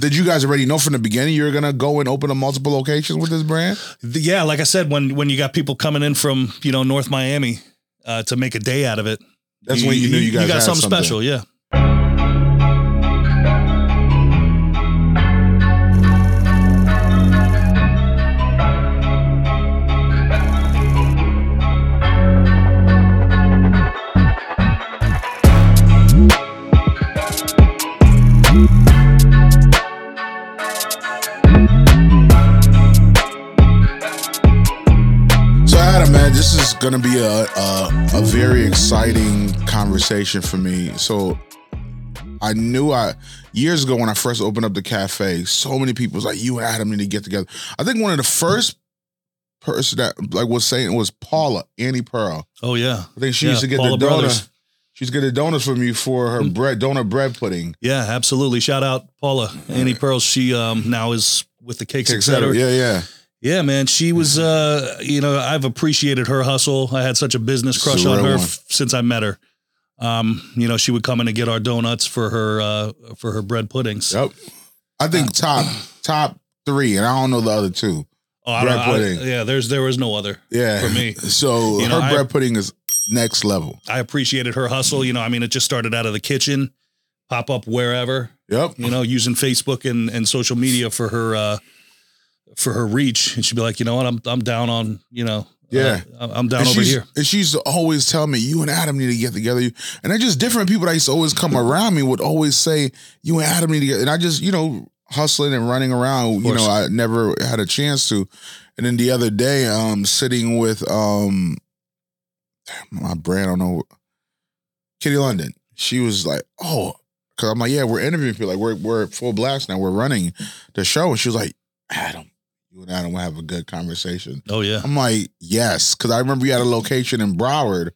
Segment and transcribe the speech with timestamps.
[0.00, 2.72] did you guys already know from the beginning you're gonna go and open up multiple
[2.72, 3.78] locations with this brand?
[4.02, 7.10] Yeah, like I said, when when you got people coming in from you know North
[7.10, 7.58] Miami
[8.04, 9.20] uh, to make a day out of it,
[9.62, 10.98] That's when you knew you guys got had something, something.
[10.98, 11.22] special.
[11.22, 11.42] Yeah.
[36.80, 40.92] Is gonna be a, a a very exciting conversation for me.
[40.96, 41.38] So
[42.42, 43.14] I knew I
[43.52, 46.58] years ago when I first opened up the cafe, so many people was like, "You
[46.58, 47.46] and Adam need to get together."
[47.78, 48.76] I think one of the first
[49.60, 52.46] person that like was saying was Paula Annie Pearl.
[52.62, 53.04] Oh yeah.
[53.16, 54.48] I think she Yeah, used to get Paula the donut.
[54.92, 56.54] She's getting used to get the donuts from you for her Mm.
[56.54, 57.74] bread donut bread pudding.
[57.80, 58.60] Yeah, absolutely.
[58.60, 60.18] Shout out Paula Annie Pearl.
[60.20, 62.48] She um now is with the cakes, cetera.
[62.48, 62.56] etc.
[62.56, 63.02] Yeah, yeah.
[63.42, 63.86] Yeah, man.
[63.86, 66.90] She was uh you know, I've appreciated her hustle.
[66.94, 69.38] I had such a business crush on her f- since I met her.
[69.98, 73.32] Um, you know, she would come in and get our donuts for her uh for
[73.32, 74.12] her bread puddings.
[74.12, 74.30] Yep.
[74.98, 75.66] I think top
[76.02, 78.06] top three, and I don't know the other two.
[78.46, 79.20] Oh, I- Bread I- pudding.
[79.28, 80.38] yeah, there's there was no other.
[80.50, 80.80] Yeah.
[80.86, 81.14] For me.
[81.18, 82.72] So You know, her I- bread pudding is
[83.10, 83.80] next level.
[83.88, 85.04] I appreciated her hustle.
[85.04, 86.72] You know, I mean, it just started out of the kitchen,
[87.28, 88.74] pop up wherever, Yep.
[88.78, 91.58] you know, using Facebook and, and social media for her uh
[92.56, 93.36] for her reach.
[93.36, 96.00] And she'd be like, you know what, I'm I'm down on, you know, Yeah.
[96.18, 97.04] uh, I'm down and over here.
[97.16, 99.60] And she used to always tell me, "You and Adam need to get together."
[100.02, 102.90] And I just different people that used to always come around me would always say,
[103.22, 106.44] "You and Adam need to get." And I just, you know, hustling and running around.
[106.44, 108.28] You know, I never had a chance to.
[108.76, 111.56] And then the other day, um, sitting with um,
[112.90, 113.82] my brand, I don't know,
[115.00, 115.52] Kitty London.
[115.74, 116.94] She was like, "Oh,"
[117.36, 118.48] because I'm like, "Yeah, we're interviewing people.
[118.48, 119.78] Like, we're we're full blast now.
[119.78, 120.32] We're running
[120.74, 121.54] the show." And she was like,
[121.90, 122.30] "Adam,
[122.70, 124.80] you and Adam will have a good conversation." Oh yeah.
[124.82, 127.90] I'm like, yes, because I remember you had a location in Broward.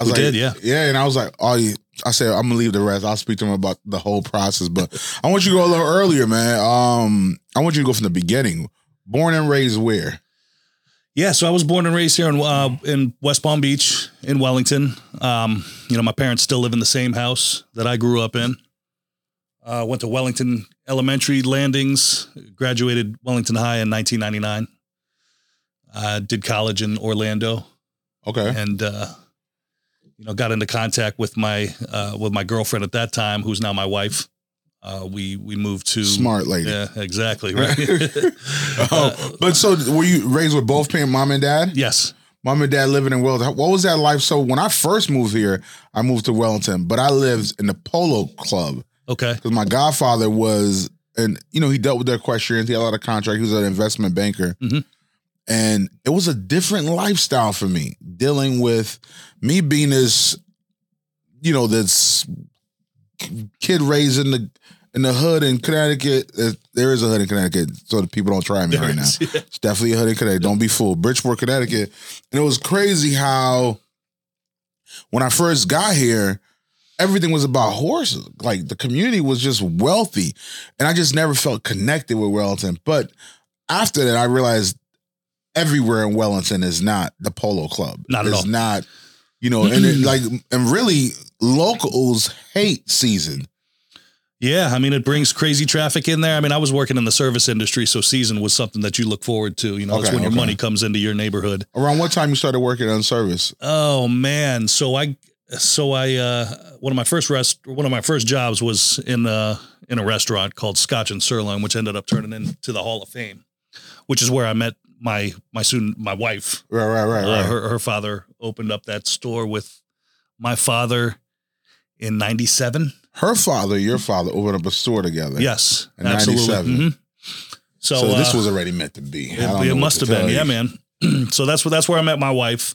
[0.00, 0.52] I was We like, did, yeah.
[0.62, 1.74] yeah, and I was like, oh, you,
[2.06, 3.04] I said I'm gonna leave the rest.
[3.04, 4.92] I'll speak to him about the whole process, but
[5.24, 6.58] I want you to go a little earlier, man.
[6.60, 8.68] Um, I want you to go from the beginning.
[9.06, 10.20] Born and raised where?
[11.14, 14.38] Yeah, so I was born and raised here in uh, in West Palm Beach in
[14.38, 14.92] Wellington.
[15.20, 18.36] Um, you know, my parents still live in the same house that I grew up
[18.36, 18.54] in.
[19.68, 24.66] Uh, went to Wellington Elementary Landings, graduated Wellington High in 1999.
[25.94, 27.66] Uh, did college in Orlando,
[28.26, 29.06] Okay, and uh,
[30.16, 33.60] you know, got into contact with my uh, with my girlfriend at that time, who's
[33.60, 34.26] now my wife.
[34.82, 36.70] Uh, we we moved to smart lady.
[36.70, 37.54] Yeah, exactly.
[37.58, 37.76] Right.
[38.90, 41.76] oh, but so were you raised with both parents, mom and dad?
[41.76, 42.14] yes.
[42.44, 43.56] Mom and dad living in Wellington.
[43.56, 44.20] What was that life?
[44.20, 45.60] So when I first moved here,
[45.92, 48.84] I moved to Wellington, but I lived in the Polo Club.
[49.08, 49.34] Okay.
[49.34, 52.68] because my godfather was, and you know, he dealt with the equestrians.
[52.68, 53.36] He had a lot of contract.
[53.36, 54.84] He was an investment banker, Mhm.
[55.48, 58.98] and it was a different lifestyle for me dealing with
[59.40, 60.36] me being this,
[61.40, 62.26] you know, this
[63.60, 64.50] kid raised in the
[64.94, 66.32] in the hood in Connecticut.
[66.74, 69.02] There is a hood in Connecticut, so that people don't try me right now.
[69.20, 70.42] It's definitely a hood in Connecticut.
[70.42, 71.02] Don't be fooled.
[71.02, 71.92] Bridgeport, Connecticut.
[72.32, 73.78] And it was crazy how
[75.10, 76.40] when I first got here,
[76.98, 78.28] everything was about horses.
[78.42, 80.34] Like the community was just wealthy.
[80.78, 82.78] And I just never felt connected with Wellington.
[82.84, 83.12] But
[83.68, 84.76] after that, I realized
[85.54, 88.00] everywhere in Wellington is not the polo club.
[88.08, 88.46] Not at it's all.
[88.46, 88.86] not,
[89.40, 91.10] you know, and it, like and really
[91.40, 93.46] locals hate season.
[94.40, 96.36] Yeah, I mean, it brings crazy traffic in there.
[96.36, 99.08] I mean, I was working in the service industry, so season was something that you
[99.08, 99.78] look forward to.
[99.78, 101.66] You know, that's Okay, when your money comes into your neighborhood.
[101.74, 103.52] Around what time you started working on service?
[103.60, 105.16] Oh man, so I,
[105.50, 106.46] so I, uh,
[106.80, 110.04] one of my first rest, one of my first jobs was in a in a
[110.04, 113.44] restaurant called Scotch and Sirloin, which ended up turning into the Hall of Fame,
[114.06, 116.64] which is where I met my my soon my wife.
[116.68, 117.46] Right, right, right, Uh, right.
[117.46, 119.80] her her father opened up that store with
[120.38, 121.16] my father
[121.98, 122.92] in '97.
[123.14, 125.40] Her father, your father, opened up a store together.
[125.40, 126.46] Yes, In absolutely.
[126.46, 126.76] 97.
[126.92, 126.98] Mhm.
[127.80, 129.30] So, So, this uh, was already meant to be.
[129.32, 130.78] It, it must have been, tell yeah, man.
[131.30, 132.74] so that's where that's where I met my wife.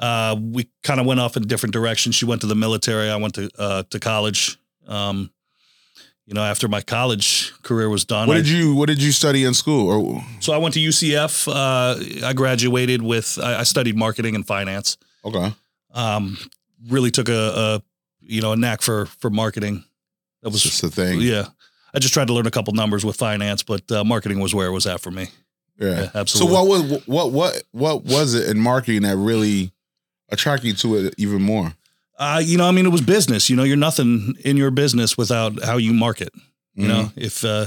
[0.00, 2.14] Uh, we kind of went off in different directions.
[2.14, 3.10] She went to the military.
[3.10, 4.58] I went to uh, to college.
[4.88, 5.30] Um,
[6.26, 9.12] you know, after my college career was done, What I- did you What did you
[9.12, 9.88] study in school?
[9.90, 11.48] Or so I went to UCF.
[11.48, 13.38] Uh, I graduated with.
[13.42, 14.96] I, I studied marketing and finance.
[15.24, 15.52] okay,
[15.92, 16.38] Um,
[16.88, 17.82] really took a, a
[18.22, 19.84] you know a knack for for marketing.
[20.42, 21.20] That was just a thing.
[21.20, 21.46] yeah.
[21.92, 24.68] I just tried to learn a couple numbers with finance, but uh, marketing was where
[24.68, 25.26] it was at for me.
[25.78, 26.08] Yeah.
[26.14, 29.72] Yeah, So what was what what what was it in marketing that really
[30.30, 31.72] attracted you to it even more?
[32.18, 33.48] Uh, you know, I mean, it was business.
[33.48, 36.30] You know, you're nothing in your business without how you market.
[36.74, 37.66] You know, if uh,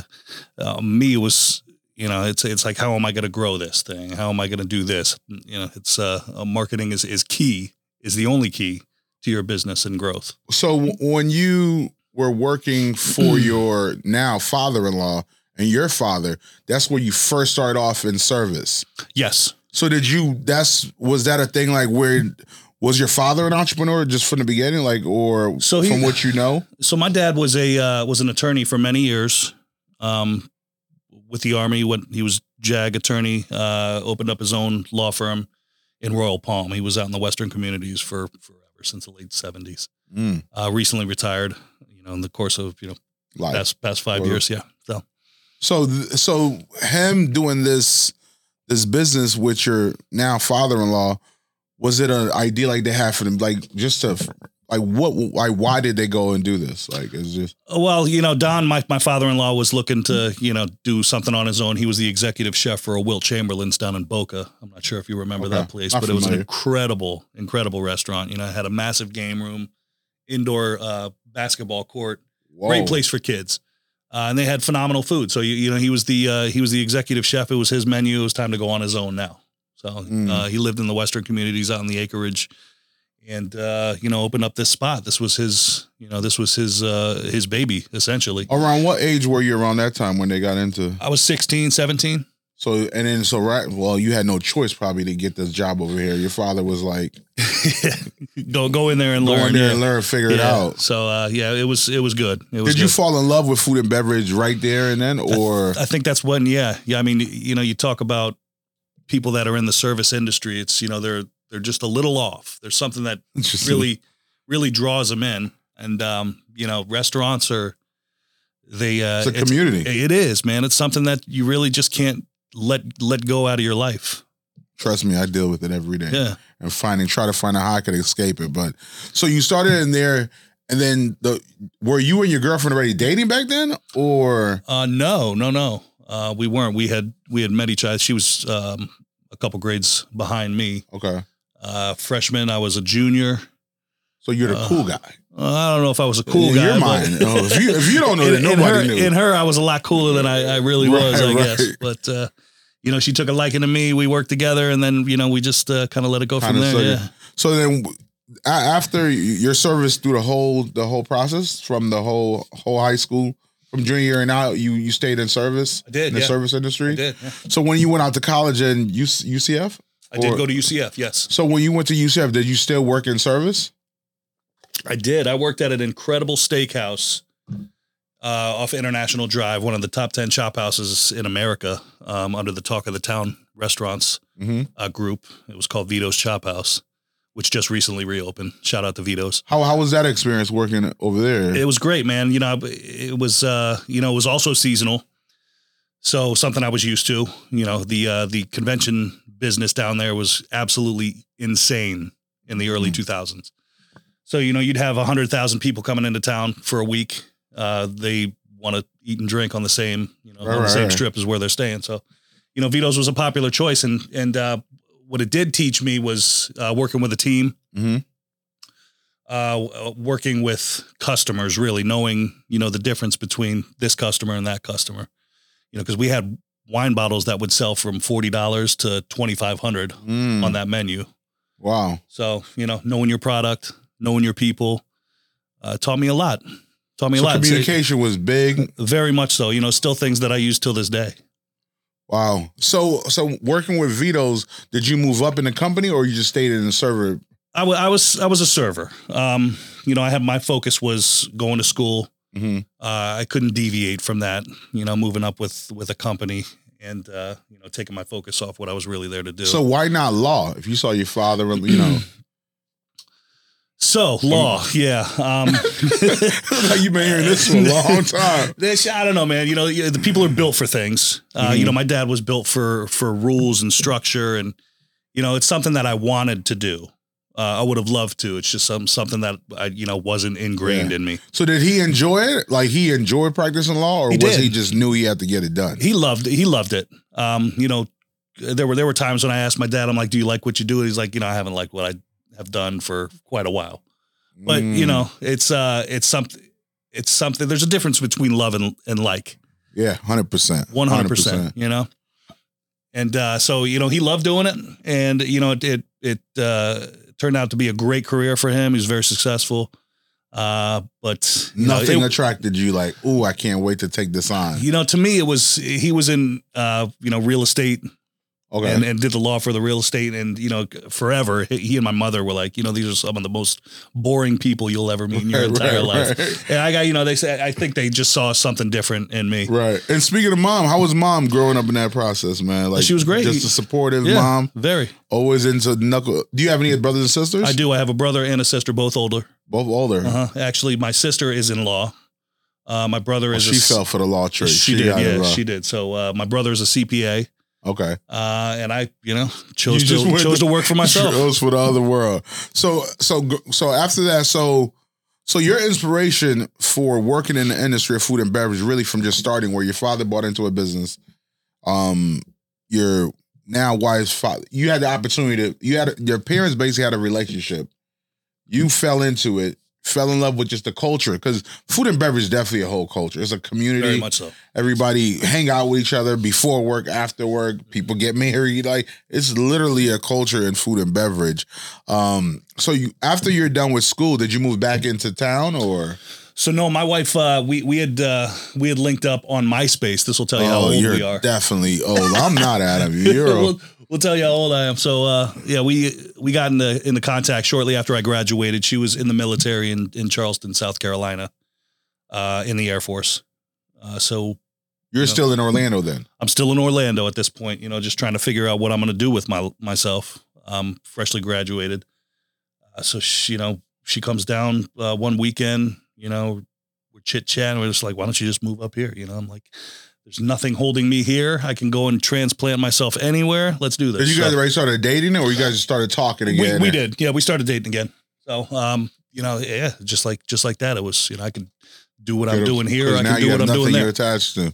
[0.57, 1.62] uh, me was,
[1.95, 4.12] you know, it's it's like how am I going to grow this thing?
[4.12, 5.18] How am I going to do this?
[5.27, 8.81] You know, it's uh, uh, marketing is is key, is the only key
[9.24, 10.33] to your business and growth.
[10.50, 15.24] So w- when you were working for your now father-in-law
[15.57, 16.38] and your father,
[16.68, 18.83] that's where you first started off in service.
[19.13, 19.54] Yes.
[19.74, 20.36] So did you?
[20.46, 22.24] That's was that a thing like where
[22.80, 26.24] was your father an entrepreneur just from the beginning, like or So he- from what
[26.24, 26.64] you know?
[26.80, 29.54] So my dad was a uh, was an attorney for many years,
[30.00, 30.50] um,
[31.28, 31.84] with the army.
[31.84, 35.48] When he was JAG attorney, uh, opened up his own law firm
[36.02, 36.72] in Royal Palm.
[36.72, 39.90] He was out in the Western communities for forever since the late seventies.
[40.16, 41.56] Mm, Uh, recently retired,
[41.90, 42.96] you know, in the course of you know
[43.38, 44.50] like past past five years.
[44.50, 44.62] Yeah.
[44.86, 45.02] So
[45.60, 48.12] so, th- so him doing this
[48.68, 51.18] this business with your now father-in-law
[51.77, 54.10] was it an idea like they had for them, like just to
[54.69, 56.88] like what like why did they go and do this?
[56.88, 60.33] Like it's just Well, you know, Don, my, my father in law was looking to,
[60.39, 61.75] you know, do something on his own.
[61.75, 64.50] He was the executive chef for a Wilt Chamberlain's down in Boca.
[64.62, 65.56] I'm not sure if you remember Okay.
[65.57, 68.31] that place, Not but it was an incredible, incredible restaurant.
[68.31, 69.69] You know, it had a massive game room,
[70.27, 72.69] indoor uh, basketball court, whoa.
[72.69, 73.60] great place for kids.
[74.13, 75.31] Uh, and they had phenomenal food.
[75.31, 77.50] So you, you know, he was the uh, he was the executive chef.
[77.51, 78.19] It was his menu.
[78.19, 79.39] It was time to go on his own now.
[79.75, 80.30] So Mm.
[80.30, 82.48] uh, he lived in the western communities out in the acreage,
[83.27, 85.04] and uh, you know, opened up this spot.
[85.04, 88.45] This was his, you know, this was his uh, his baby essentially.
[88.51, 90.94] Around what age were you around that time when they got into?
[91.01, 92.25] I was 16, 17.
[92.55, 95.81] So and then so right, well, you had no choice probably to get this job
[95.81, 96.13] over here.
[96.13, 97.13] Your father was like,
[98.51, 99.47] go go in there and go learn.
[99.47, 99.71] in there yeah.
[99.71, 100.79] and learn, figure it out.
[100.79, 102.41] So uh, yeah, it was it was good.
[102.51, 105.19] It was Did you fall in love with food and beverage right there and then,
[105.19, 107.00] or I think that's when yeah yeah.
[107.00, 108.38] I mean you know you talk about
[109.07, 110.59] people that are in the service industry.
[110.59, 112.59] It's you know they're they're just a little off.
[112.61, 113.19] There's something that
[113.67, 114.00] really
[114.47, 117.75] really draws them in, and um, you know restaurants are
[118.67, 119.83] they uh, it's a community?
[120.03, 120.63] it is man.
[120.63, 124.23] It's something that you really just can't let let go out of your life.
[124.77, 126.09] Trust me, I deal with it every day.
[126.11, 126.35] Yeah.
[126.59, 128.51] and finding try to find out how I could escape it.
[128.53, 128.75] But
[129.13, 130.29] so you started in there,
[130.69, 131.39] and then the
[131.81, 135.83] were you and your girlfriend already dating back then, or Uh, no, no, no.
[136.07, 136.75] Uh, we weren't.
[136.75, 137.97] We had we had met each other.
[137.97, 138.89] She was um,
[139.31, 140.83] a couple grades behind me.
[140.94, 141.23] okay?
[141.61, 143.39] Uh, freshman, I was a junior.
[144.19, 145.15] So you're the Uh, cool guy.
[145.35, 146.63] I don't know if I was a cool in guy.
[146.63, 147.18] your but- mind.
[147.21, 149.06] Oh, if you if you don't know that, in, in nobody her, knew.
[149.06, 151.77] in her, I was a lot cooler than I, I really was, Right, I guess.
[151.80, 152.27] But uh,
[152.83, 153.94] you know, she took a liking to me.
[153.94, 156.39] We worked together, and then you know, we just uh, kind of let it go
[156.39, 156.97] from Kinda there.
[156.97, 157.01] suck.
[157.01, 157.07] Yeah.
[157.35, 157.83] So then,
[158.45, 163.36] after your service through the whole the whole process from the whole whole high school
[163.69, 166.07] from junior year and out, you you stayed in service I did.
[166.09, 166.25] in the yeah.
[166.27, 166.91] service industry.
[166.91, 167.15] I did.
[167.24, 167.29] yeah.
[167.50, 169.79] So when you went out to college in UC, UCF,
[170.12, 170.97] I did go to UCF.
[170.97, 173.71] Yes, so when you went to UCF, did you still work in service?
[174.86, 175.28] I did.
[175.28, 177.58] I worked at an incredible steakhouse uh,
[178.58, 182.62] off International Drive, one of the top ten chop houses in America, um, under the
[182.62, 184.64] Talk of the Town restaurants Mm-hmm.
[184.78, 185.25] uh, group.
[185.48, 186.81] It was called Vito's Chop House,
[187.36, 188.54] which just recently reopened.
[188.64, 189.44] Shout out to Vito's.
[189.46, 191.56] How how was that experience working over there?
[191.56, 192.31] It was great, man.
[192.31, 195.04] You know, it was uh, you know, it was also seasonal.
[196.00, 200.16] So something I was used to, you know, the uh, the convention business down there
[200.16, 202.12] was absolutely insane
[202.48, 203.06] in the early Mm.
[203.06, 203.52] 2000s.
[204.33, 207.21] So, you know, you'd have 100,000 people coming into town for a week.
[207.56, 210.69] Uh, they want to eat and drink on the same, you know, Right, on the
[210.69, 210.91] same right.
[210.91, 211.83] strip as where they're staying.
[211.83, 212.01] So,
[212.55, 214.58] you know, Vito's was a popular choice and and uh,
[215.08, 217.98] what it did teach me was uh, working with a team hmm
[219.29, 224.63] uh, working with customers, really knowing, you know, the difference between this customer and that
[224.63, 225.08] customer.
[225.72, 229.36] You know, because we had wine bottles that would sell from forty dollars to twenty
[229.36, 230.43] five hundred Mm.
[230.43, 231.05] on that menu.
[231.60, 232.00] Wow.
[232.08, 233.72] So you know, knowing your product,
[234.03, 234.83] knowing your people,
[235.62, 236.41] uh, taught me a lot.
[236.98, 237.36] Taught me So a lot.
[237.41, 238.72] communication was big.
[238.77, 239.50] very much so.
[239.50, 241.13] You know, still things that I use till this day.
[242.10, 242.51] Wow.
[242.57, 246.29] So so working with Vito's, did you move up in the company or you just
[246.29, 247.19] stayed in the server?
[247.55, 248.91] I was I was a server.
[249.10, 252.07] Um, you know, I had my focus was going to school.
[252.36, 254.43] hmm uh, I couldn't deviate from that.
[254.74, 256.43] You know, moving up with with a company
[256.81, 259.45] and uh, you know taking my focus off what I was really there to do.
[259.45, 260.53] So why not law?
[260.57, 262.00] If you saw your father, you know,
[263.77, 265.08] so law, yeah.
[265.18, 265.50] Um,
[266.80, 268.53] you've been hearing this for a long time.
[268.58, 269.48] This, I don't know, man.
[269.48, 271.22] You know, the people are built for things.
[271.36, 271.58] Uh, Mhm.
[271.60, 274.53] You know, my dad was built for for rules and structure, and
[275.13, 276.88] you know, it's something that I wanted to do.
[277.36, 278.38] Uh, I would have loved to.
[278.38, 280.98] It's just some something that I, you know, wasn't ingrained Yeah.
[280.98, 281.20] in me.
[281.32, 282.50] So did he enjoy it?
[282.50, 284.44] Like he enjoyed practicing law, or He was did.
[284.44, 285.77] he just knew he had to get it done?
[285.82, 286.34] He loved it.
[286.34, 286.88] he loved it.
[287.15, 287.88] Um, you know,
[288.38, 290.46] there were there were times when I asked my dad, I'm like, "Do you like
[290.46, 291.96] what you do?" And he's like, "You know, I haven't liked what I
[292.38, 293.82] have done for quite a while."
[294.38, 294.88] But you Mm.
[294.88, 296.42] know, it's uh, it's something.
[296.92, 297.48] it's something.
[297.48, 299.38] There's a difference between love and and like.
[299.75, 300.70] Yeah, hundred percent.
[300.72, 301.54] One hundred percent.
[301.58, 301.88] You know.
[302.94, 306.20] And uh, so you know he loved doing it, and you know it it, it
[306.38, 306.86] uh,
[307.18, 308.74] turned out to be a great career for him.
[308.74, 309.72] He was very successful.
[310.32, 314.12] Uh, but you know, Nothing it- attracted you like, ooh, I can't wait to take
[314.13, 314.60] this on.
[314.62, 317.82] you know, to me, it was he was in uh, you know real estate
[318.53, 318.72] Okay.
[318.72, 321.83] and, and did the law for the real estate, and you know, forever he and
[321.83, 323.62] my mother were like, you know, these are some of the most
[323.95, 326.19] boring people you'll ever meet in your Right, entire right, life.
[326.19, 326.45] right.
[326.51, 329.27] And I got, you know, they said I think they just saw something different in
[329.29, 329.48] me.
[329.48, 329.81] Right.
[329.89, 332.69] And speaking of mom, how was mom growing up in that process, man?
[332.69, 333.24] Like She was great.
[333.24, 334.89] Just a supportive Yeah, mom, very.
[335.10, 336.24] always into knuckle.
[336.36, 337.50] Do you have any brothers and sisters?
[337.50, 337.72] I do.
[337.72, 339.25] I have a brother and a sister, both older.
[339.48, 340.05] Both older.
[340.05, 340.39] Uh-huh.
[340.39, 341.91] Actually, my sister is in law.
[342.67, 343.43] Uh, my brother Oh, is.
[343.43, 344.50] she a, fell for the law trade.
[344.50, 344.86] She, did.
[344.86, 345.65] Yeah, she did.
[345.65, 347.27] So uh, my brother is a CPA,
[347.65, 347.96] Okay.
[348.10, 351.13] uh, and I, you know, chose You to chose to- to work for myself.
[351.13, 352.24] Chose for the other world.
[352.53, 354.74] So so so after that, so
[355.25, 359.17] so your inspiration for working in the industry of food and beverage really from just
[359.17, 360.98] starting where your father bought into a business,
[361.65, 362.22] um,
[362.70, 363.12] your
[363.48, 366.98] now wife's father, you had the opportunity to you had your parents basically had a
[366.98, 367.70] relationship.
[368.48, 372.24] You fell into it, fell in love with just the culture because food and beverage
[372.24, 373.22] is definitely a whole culture.
[373.22, 374.32] It's a community Very much so.
[374.56, 377.58] everybody hang out with each other before work, after work.
[377.70, 378.66] People get married.
[378.66, 381.46] Like it's literally a culture in food and beverage.
[381.88, 385.98] Um, so you after you're done with school, did you move back into town or?
[386.36, 390.04] So no, my wife, uh, we we had uh, we had linked up on MySpace.
[390.06, 391.20] This will tell you how old Oh, you're we are.
[391.20, 392.00] definitely old.
[392.16, 392.92] I'm not Adam.
[392.96, 393.62] You're we'll, old.
[393.93, 394.75] We'll tell you how old I am.
[394.75, 398.65] So uh, yeah, we we got into into contact shortly after I graduated.
[398.65, 401.29] She was in the military in in Charleston, South Carolina,
[402.09, 403.21] uh, in the Air Force.
[403.79, 404.39] Uh, so
[404.91, 406.07] You're still in Orlando then.
[406.19, 407.62] I'm still in Orlando at this point.
[407.62, 410.25] You know, just trying to figure out what I'm going to do with my myself.
[410.45, 411.85] Um, freshly graduated.
[412.75, 415.77] Uh, so she, you know, she comes down uh, one weekend.
[415.95, 416.41] You know,
[416.91, 417.62] we're chit chatting.
[417.62, 418.91] We're just like, why don't you just move up here?
[418.95, 419.43] You know, I'm like,
[420.05, 421.39] there's nothing holding me here.
[421.43, 423.55] I can go and transplant myself anywhere.
[423.60, 424.07] Let's do this.
[424.07, 426.62] Did you guys So- already started dating or you guys just started talking we, again?
[426.62, 427.00] we did.
[427.00, 427.89] Yeah, we started dating again.
[428.27, 430.75] So, um, you know, yeah, just like just like that.
[430.77, 431.48] It was, you know, I could
[432.03, 432.95] do what I'm doing here.
[432.95, 433.81] I can do what I'm doing there.
[433.81, 434.53] you're attached to.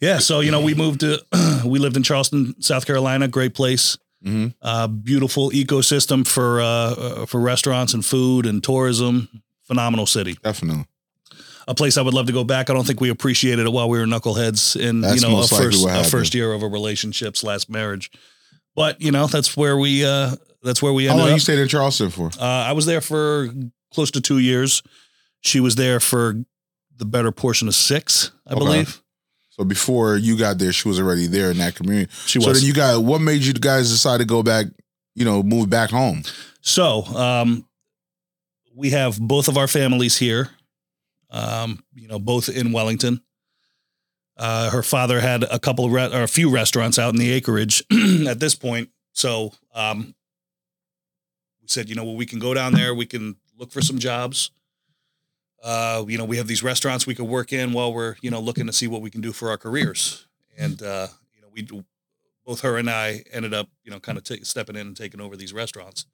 [0.00, 0.18] Yeah.
[0.18, 1.22] So, you know, we moved to,
[1.64, 3.28] we lived in Charleston, South Carolina.
[3.28, 3.98] Great place.
[4.22, 9.28] hmm Uh, beautiful ecosystem for uh, uh, for restaurants and food and tourism.
[9.66, 10.36] Phenomenal city.
[10.42, 10.86] Definitely.
[11.68, 12.70] A place I would love to go back.
[12.70, 15.46] I don't think we appreciated it while we were knuckleheads in That's you know a
[15.46, 18.10] first a first year of a relationships, last marriage.
[18.74, 21.36] But you know that's where we uh, that's where we How ended long up.
[21.36, 22.30] you stayed in Charleston for?
[22.40, 23.48] Uh, I was there for
[23.92, 24.82] close to two years.
[25.42, 26.42] She was there for
[26.96, 28.58] the better portion of six, I Okay.
[28.58, 29.02] believe.
[29.50, 32.10] So before you got there, she was already there in that community.
[32.26, 32.46] She was.
[32.46, 34.66] So then you got what made you guys decide to go back,
[35.14, 36.22] you know, move back home?
[36.62, 37.66] So, um,
[38.74, 40.48] we have both of our families here,
[41.30, 43.22] um, you know, both in Wellington.
[44.36, 47.32] Uh, her father had a couple of re- or a few restaurants out in the
[47.32, 47.82] acreage
[48.28, 48.88] at this point.
[49.12, 50.14] So, um,
[51.60, 53.98] we said, you know, well, we can go down there, we can look for some
[53.98, 54.52] jobs.
[55.62, 58.38] Uh, you know, we have these restaurants we could work in while we're, you know,
[58.38, 60.26] looking to see what we can do for our careers.
[60.56, 61.66] And, uh, you know, we
[62.46, 65.20] both her and I ended up, you know, kind of ta- stepping in and taking
[65.20, 66.06] over these restaurants.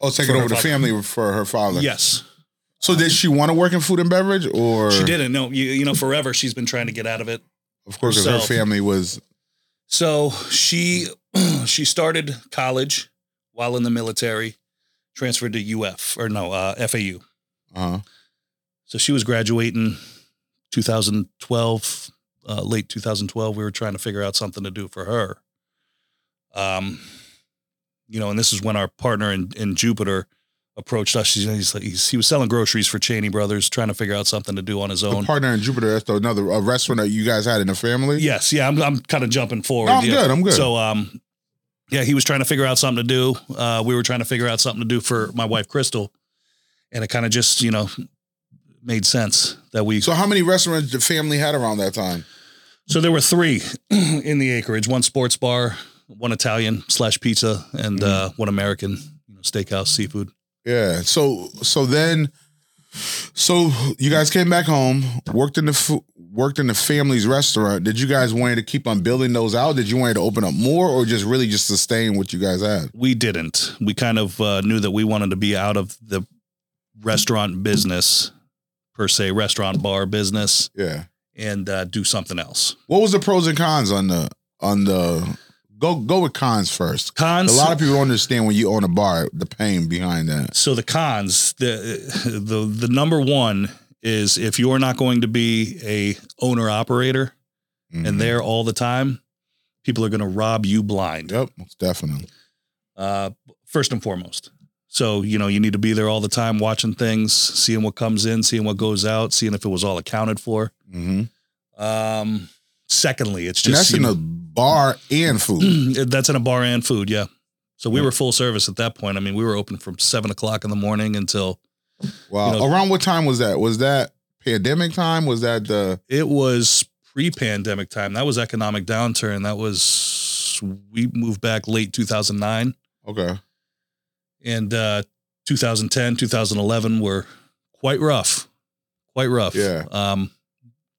[0.00, 1.80] Oh, taking over the family for her father.
[1.80, 2.22] Yes.
[2.86, 5.32] So did she want to work in food and beverage, or She didn't.
[5.32, 7.42] No, you, you know, forever she's been trying to get out of it.
[7.86, 8.48] Of course, 'cause her herself.
[8.48, 9.20] family was
[9.86, 11.06] So she
[11.66, 13.10] she started college
[13.52, 14.56] while in the military,
[15.14, 17.18] transferred to UF or no uh, FAU.
[17.74, 17.98] uh huh.
[18.84, 19.96] So she was graduating
[20.72, 22.10] 2012,
[22.48, 23.56] uh, late 2012.
[23.56, 25.38] We were trying to figure out something to do for her.
[26.54, 27.00] Um,
[28.08, 30.26] you know, and this is when our partner in, in Jupiter
[30.76, 31.34] approached us.
[31.34, 34.56] He's, he's he's, he was selling groceries for Cheney Brothers, trying to figure out something
[34.56, 35.24] to do on his the own.
[35.24, 35.92] partner in Jupiter.
[35.92, 38.18] That's another a restaurant that you guys had in the family.
[38.18, 39.88] Yes, yeah, I'm I'm kind of jumping forward.
[39.88, 40.10] No, I'm yeah.
[40.22, 40.30] good.
[40.30, 40.52] I'm good.
[40.52, 41.20] So um
[41.90, 43.34] yeah, he was trying to figure out something to do.
[43.56, 46.12] Uh we were trying to figure out something to do for my wife Crystal.
[46.92, 47.88] And it kind of just, you know,
[48.82, 52.24] made sense that we So how many restaurants the family had around that time?
[52.86, 58.02] So there were three in the acreage, one sports bar, one Italian slash pizza, and
[58.02, 58.92] uh one American,
[59.26, 60.30] you know, steakhouse, seafood.
[60.66, 61.00] Yeah.
[61.02, 62.30] So so then,
[63.34, 67.84] so you guys came back home, worked in the worked in the family's restaurant.
[67.84, 69.76] Did you guys want to keep on building those out?
[69.76, 72.60] Did you want to open up more, or just really just sustain what you guys
[72.62, 72.90] had?
[72.94, 73.72] We didn't.
[73.80, 76.26] We kind of uh, knew that we wanted to be out of the
[77.02, 78.32] restaurant business
[78.94, 81.04] per se, restaurant bar business, Yeah.
[81.36, 82.76] and uh, do something else.
[82.86, 84.28] What was the pros and cons on the
[84.60, 85.38] on the
[85.78, 87.14] go go with cons first?
[87.14, 87.52] Cons.
[87.52, 90.54] A lot of people don't understand when you own a bar the pain behind that.
[90.56, 93.70] so the cons, the the the number one
[94.02, 97.32] is if you're not going to be a owner operator
[97.94, 98.06] Mhm.
[98.08, 99.20] and there all the time,
[99.84, 101.30] people are going to rob you blind.
[101.30, 102.28] Yep, definitely.
[102.96, 103.30] Uh,
[103.64, 104.50] first and foremost.
[104.88, 107.94] So, you know, you need to be there all the time watching things, seeing what
[107.94, 110.72] comes in, seeing what goes out, seeing if it was all accounted for.
[110.90, 111.22] hmm
[111.78, 112.48] Um,
[112.88, 115.94] secondly, it's And just that's in you a bar and food.
[116.10, 117.26] that's in a bar and food, yeah.
[117.76, 118.06] So we Yeah.
[118.06, 119.16] were full service at that point.
[119.16, 121.60] I mean, we were open from seven o'clock in the morning until
[122.30, 122.52] Wow.
[122.52, 123.58] You know- Around what time was that?
[123.58, 124.12] Was that
[124.44, 125.24] pandemic time?
[125.26, 128.12] Was that the it was pre-pandemic time.
[128.12, 129.44] That was economic downturn.
[129.44, 130.60] That was
[130.92, 132.74] we moved back late 2009
[133.08, 133.38] okay?
[134.44, 135.02] and uh
[135.46, 137.26] 2010, 2011 were
[137.72, 138.48] quite rough.
[139.14, 139.54] Quite rough.
[139.54, 139.84] Yeah.
[139.90, 140.30] Um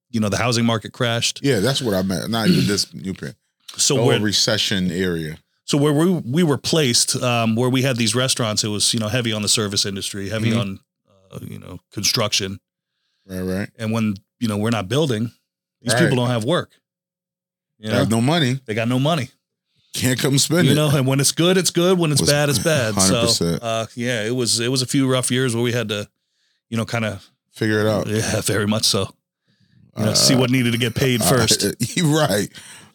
[0.09, 1.41] you know, the housing market crashed.
[1.43, 2.29] Yeah, that's what I meant.
[2.29, 3.35] Not even this new pen.
[3.77, 5.37] So The where recession area.
[5.65, 8.99] so where we we were placed, um, where we had these restaurants, it was you
[8.99, 10.59] know heavy on the service industry, heavy Mhm.
[10.59, 10.79] on
[11.31, 12.59] uh, you know construction,
[13.27, 13.69] Right, right.
[13.77, 15.31] and when you know we're not building,
[15.81, 16.01] these Right.
[16.03, 16.71] people don't have work.
[17.79, 18.59] You know, Have no money.
[18.65, 19.29] they got no money.
[19.93, 20.75] Can't come spend you it.
[20.75, 21.97] know, and when it's good, it's good.
[21.99, 22.95] When it's bad, it's bad.
[23.01, 23.59] So 100%.
[23.61, 26.07] uh, yeah, it was it was a few rough years where we had to,
[26.69, 28.07] you know, kind of Figure it out.
[28.07, 29.13] yeah, very much so.
[29.97, 31.65] You know, Uh, see what needed to get paid first.
[31.97, 32.49] You're right.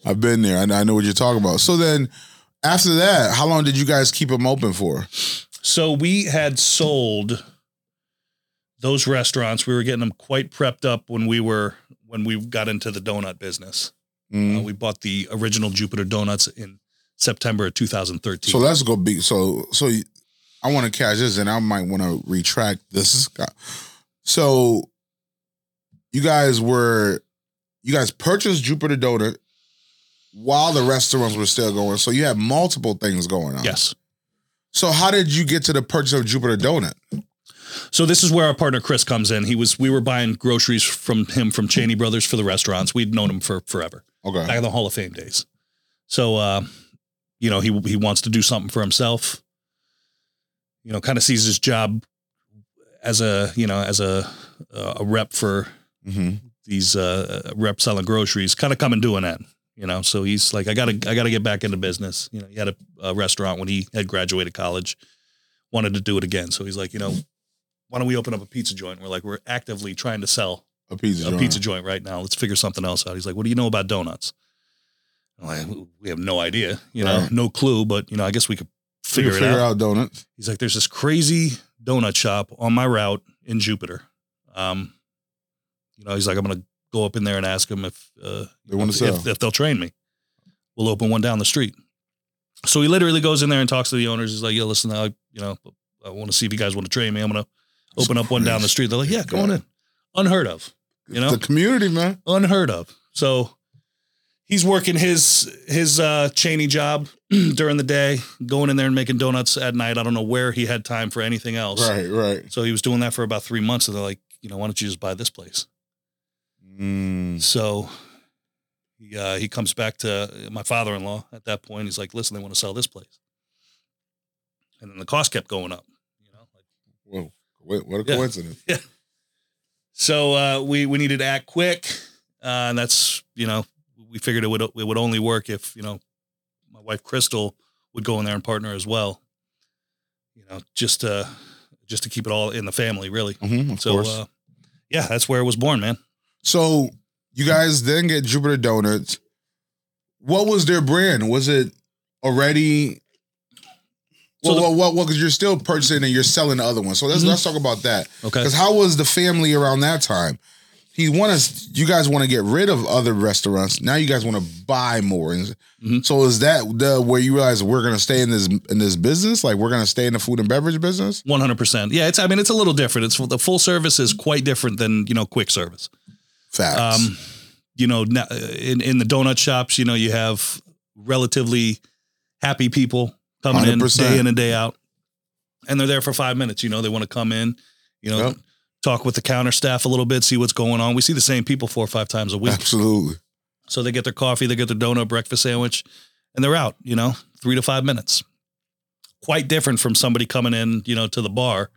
[0.04, 0.58] I've been there.
[0.58, 1.60] I know, I know what you're talking about.
[1.60, 2.08] So then,
[2.64, 5.06] after that, how long did you guys keep them open for?
[5.62, 7.44] So we had sold
[8.80, 9.66] those restaurants.
[9.66, 13.00] We were getting them quite prepped up when we were when we got into the
[13.00, 13.92] donut business.
[14.32, 14.58] Mm.
[14.58, 16.78] Uh, we bought the original Jupiter Donuts in
[17.16, 18.50] September of 2013.
[18.50, 19.22] So let's go big.
[19.22, 19.88] So so
[20.62, 23.28] I want to catch this, and I might want to retract this.
[24.24, 24.90] So
[26.12, 27.20] you guys were
[27.82, 29.36] you guys purchased Jupiter Donut
[30.34, 31.96] while the restaurants were still going.
[31.98, 33.64] So you had multiple things going on.
[33.64, 33.94] yes.
[34.74, 36.94] So how did you get to the purchase of Jupiter Donut?
[37.90, 39.44] So this is where our partner Chris comes in.
[39.44, 42.94] He was we were buying groceries from him from Cheney Brothers for the restaurants.
[42.94, 44.46] We'd known him for forever, Okay.
[44.46, 45.44] back in the Hall of Fame days.
[46.06, 46.62] So uh,
[47.40, 49.42] you know, he he wants to do something for himself.
[50.84, 52.04] You know, kind of sees his job
[53.02, 54.30] as a you know as a
[54.72, 55.66] a rep for
[56.10, 56.30] hmm
[56.64, 59.40] these uh rep selling groceries, kind of come and doing that.
[59.76, 62.28] You know, so he's like, I gotta I gotta get back into business.
[62.32, 64.96] You know, he had a, a restaurant when he had graduated college,
[65.72, 66.50] wanted to do it again.
[66.52, 67.14] So he's like, you know,
[67.88, 69.00] why don't we open up a pizza joint?
[69.00, 71.26] We're like, we're actively trying to sell A pizza.
[71.26, 71.40] a joint.
[71.40, 72.20] pizza joint right now.
[72.20, 73.14] Let's figure something else out.
[73.14, 74.32] He's like, what do you know about donuts?
[75.40, 75.66] I'm like,
[76.00, 77.32] we have no idea, you know, Right.
[77.32, 79.58] no clue, but you know, I guess we could You figure it out.
[79.58, 80.26] out donuts.
[80.36, 84.02] He's like, there's this crazy donut shop on my route in Jupiter.
[84.54, 84.92] Um,
[86.02, 86.62] you know, he's like, I'm gonna
[86.92, 89.28] go up in there and ask them if uh, They want to if, sell.
[89.28, 89.92] if they'll train me.
[90.76, 91.74] We'll open one down the street.
[92.66, 94.32] So he literally goes in there and talks to the owners.
[94.32, 95.56] He's like, "Yo, listen, I, you know,
[96.04, 97.20] I want to see if you guys want to train me.
[97.20, 97.46] I'm gonna
[97.96, 99.62] open up one down the street." They're like, "Yeah, go on in."
[100.14, 100.74] Unheard of,
[101.08, 102.20] you know, the community, man.
[102.26, 102.94] unheard of.
[103.12, 103.50] So
[104.44, 109.18] he's working his his uh Cheney job during the day, going in there and making
[109.18, 109.98] donuts at night.
[109.98, 111.88] I don't know where he had time for anything else.
[111.88, 112.52] Right, right.
[112.52, 113.88] So he was doing that for about three months.
[113.88, 115.66] And they're like, you know, why don't you just buy this place?
[116.78, 117.40] Mm.
[117.42, 117.88] So
[118.98, 121.84] he uh, he comes back to my father in law at that point.
[121.84, 123.18] He's like, listen, they want to sell this place.
[124.80, 125.84] And then the cost kept going up.
[126.24, 126.64] You know, like
[127.04, 128.16] Whoa, what, what a Yeah.
[128.16, 128.62] coincidence.
[129.94, 131.86] So uh, we we needed to act quick,
[132.42, 133.66] uh, and that's you know
[134.10, 136.00] we figured it would it would only work if you know
[136.72, 137.54] my wife Crystal
[137.92, 139.20] would go in there and partner as well.
[140.34, 141.28] You know, just to
[141.86, 143.34] just to keep it all in the family, really.
[143.34, 144.24] Mhm, of So uh,
[144.88, 145.98] yeah, that's where it was born, man.
[146.42, 146.90] So
[147.34, 149.18] you guys then get Jupiter Donuts.
[150.20, 151.28] What was their brand?
[151.28, 151.72] Was it
[152.22, 153.00] already?
[154.44, 156.80] So Well, the- well, well, well, because you're still purchasing and you're selling the other
[156.82, 156.94] one.
[156.96, 157.28] So let's Mhm.
[157.28, 158.08] let's talk about that.
[158.24, 158.40] Okay.
[158.40, 160.38] Because how was the family around that time?
[160.94, 161.68] He want us.
[161.72, 163.80] You guys want to get rid of other restaurants.
[163.80, 165.34] Now you guys want to buy more.
[165.82, 166.04] Mhm.
[166.04, 169.42] So is that the where you realize we're gonna stay in this in this business?
[169.42, 171.22] Like we're gonna stay in the food and beverage business?
[171.24, 171.92] One hundred percent.
[171.92, 172.18] Yeah, it's.
[172.18, 173.06] I mean, it's a little different.
[173.06, 175.88] It's the full service is quite different than you know quick service.
[176.52, 176.78] Facts.
[177.06, 177.16] Um,
[177.76, 180.60] you know, in in the donut shops, you know, you have
[180.94, 181.78] relatively
[182.40, 183.98] happy people coming in 100%.
[183.98, 184.76] day in and day out,
[185.68, 186.62] and they're there for five minutes.
[186.62, 187.56] You know, they want to come in,
[188.02, 188.36] you know, Yep.
[188.84, 190.94] talk with the counter staff a little bit, see what's going on.
[190.94, 193.16] We see the same people four or five times a week, Absolutely.
[193.68, 195.82] so they get their coffee, they get their donut, breakfast sandwich,
[196.34, 196.76] and they're out.
[196.82, 198.22] You know, three to five minutes.
[199.24, 201.70] Quite different from somebody coming in, you know, to the bar.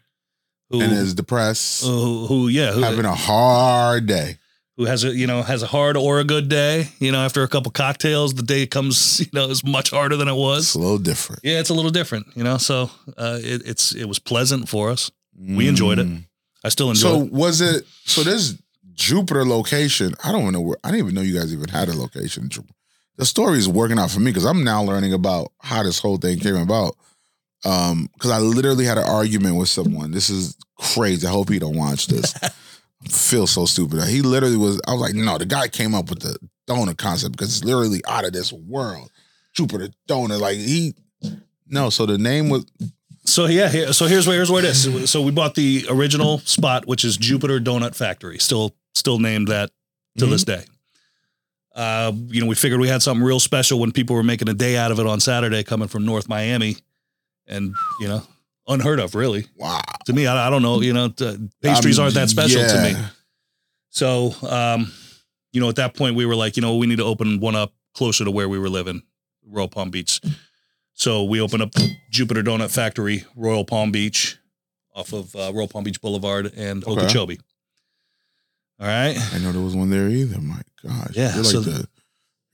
[0.72, 4.38] Who, And is depressed, who, who, yeah, who, having a hard day.
[4.78, 6.90] Who has a you know has a hard or a good day.
[7.00, 10.28] You know, after a couple cocktails, the day comes you know is much harder than
[10.28, 10.64] it was.
[10.64, 11.42] It's a little different.
[11.44, 12.28] Yeah, it's a little different.
[12.36, 15.12] You know, so uh, it, it's it was pleasant for us.
[15.38, 16.08] We enjoyed it.
[16.08, 16.24] Mm.
[16.64, 17.10] I still enjoy.
[17.10, 17.32] So it.
[17.32, 17.86] was it?
[18.06, 18.58] So this
[18.94, 20.16] Jupiter location.
[20.24, 20.78] I don't know where.
[20.84, 22.50] I didn't even know you guys even had a location.
[23.18, 26.18] The story is working out for me because I'm now learning about how this whole
[26.18, 26.96] thing came about.
[27.64, 30.12] Um, because I literally had an argument with someone.
[30.12, 31.26] This is crazy.
[31.26, 32.34] I hope he don't watch this.
[33.10, 34.04] Feel so stupid.
[34.04, 34.82] He literally was.
[34.88, 36.38] I was like, no, the guy came up with the
[36.68, 39.12] donut concept because it's literally out of this world.
[39.54, 40.94] Jupiter donut, like he.
[41.68, 42.66] No, so the name was
[43.26, 45.10] So yeah, here, so here's where here's where it is.
[45.10, 49.72] So we bought the original spot, which is Jupiter Donut Factory, still still named that
[50.18, 50.64] to this day.
[51.76, 54.54] Uh, you know, we figured we had something real special when people were making a
[54.54, 56.78] day out of it on Saturday, coming from North Miami,
[57.48, 58.24] and you know,
[58.68, 59.46] unheard of, really.
[59.56, 59.82] wow.
[60.06, 60.82] To me, I, I don't know.
[60.82, 61.10] You know,
[61.62, 62.96] pastries Um, aren't that special to me.
[63.90, 64.92] So, um,
[65.54, 67.56] you know, at that point, we were like, you know, we need to open one
[67.56, 69.02] up closer to where we were living,
[69.48, 70.20] Royal Palm Beach.
[70.94, 71.72] So we opened up
[72.12, 74.38] Jupiter Donut Factory, Royal Palm Beach,
[74.94, 77.02] off of uh, Royal Palm Beach Boulevard and Okay.
[77.04, 77.40] Okeechobee.
[78.80, 79.16] All right.
[79.34, 80.42] I know there was one there either.
[80.42, 81.12] My gosh.
[81.14, 81.88] Yeah, You're like so- the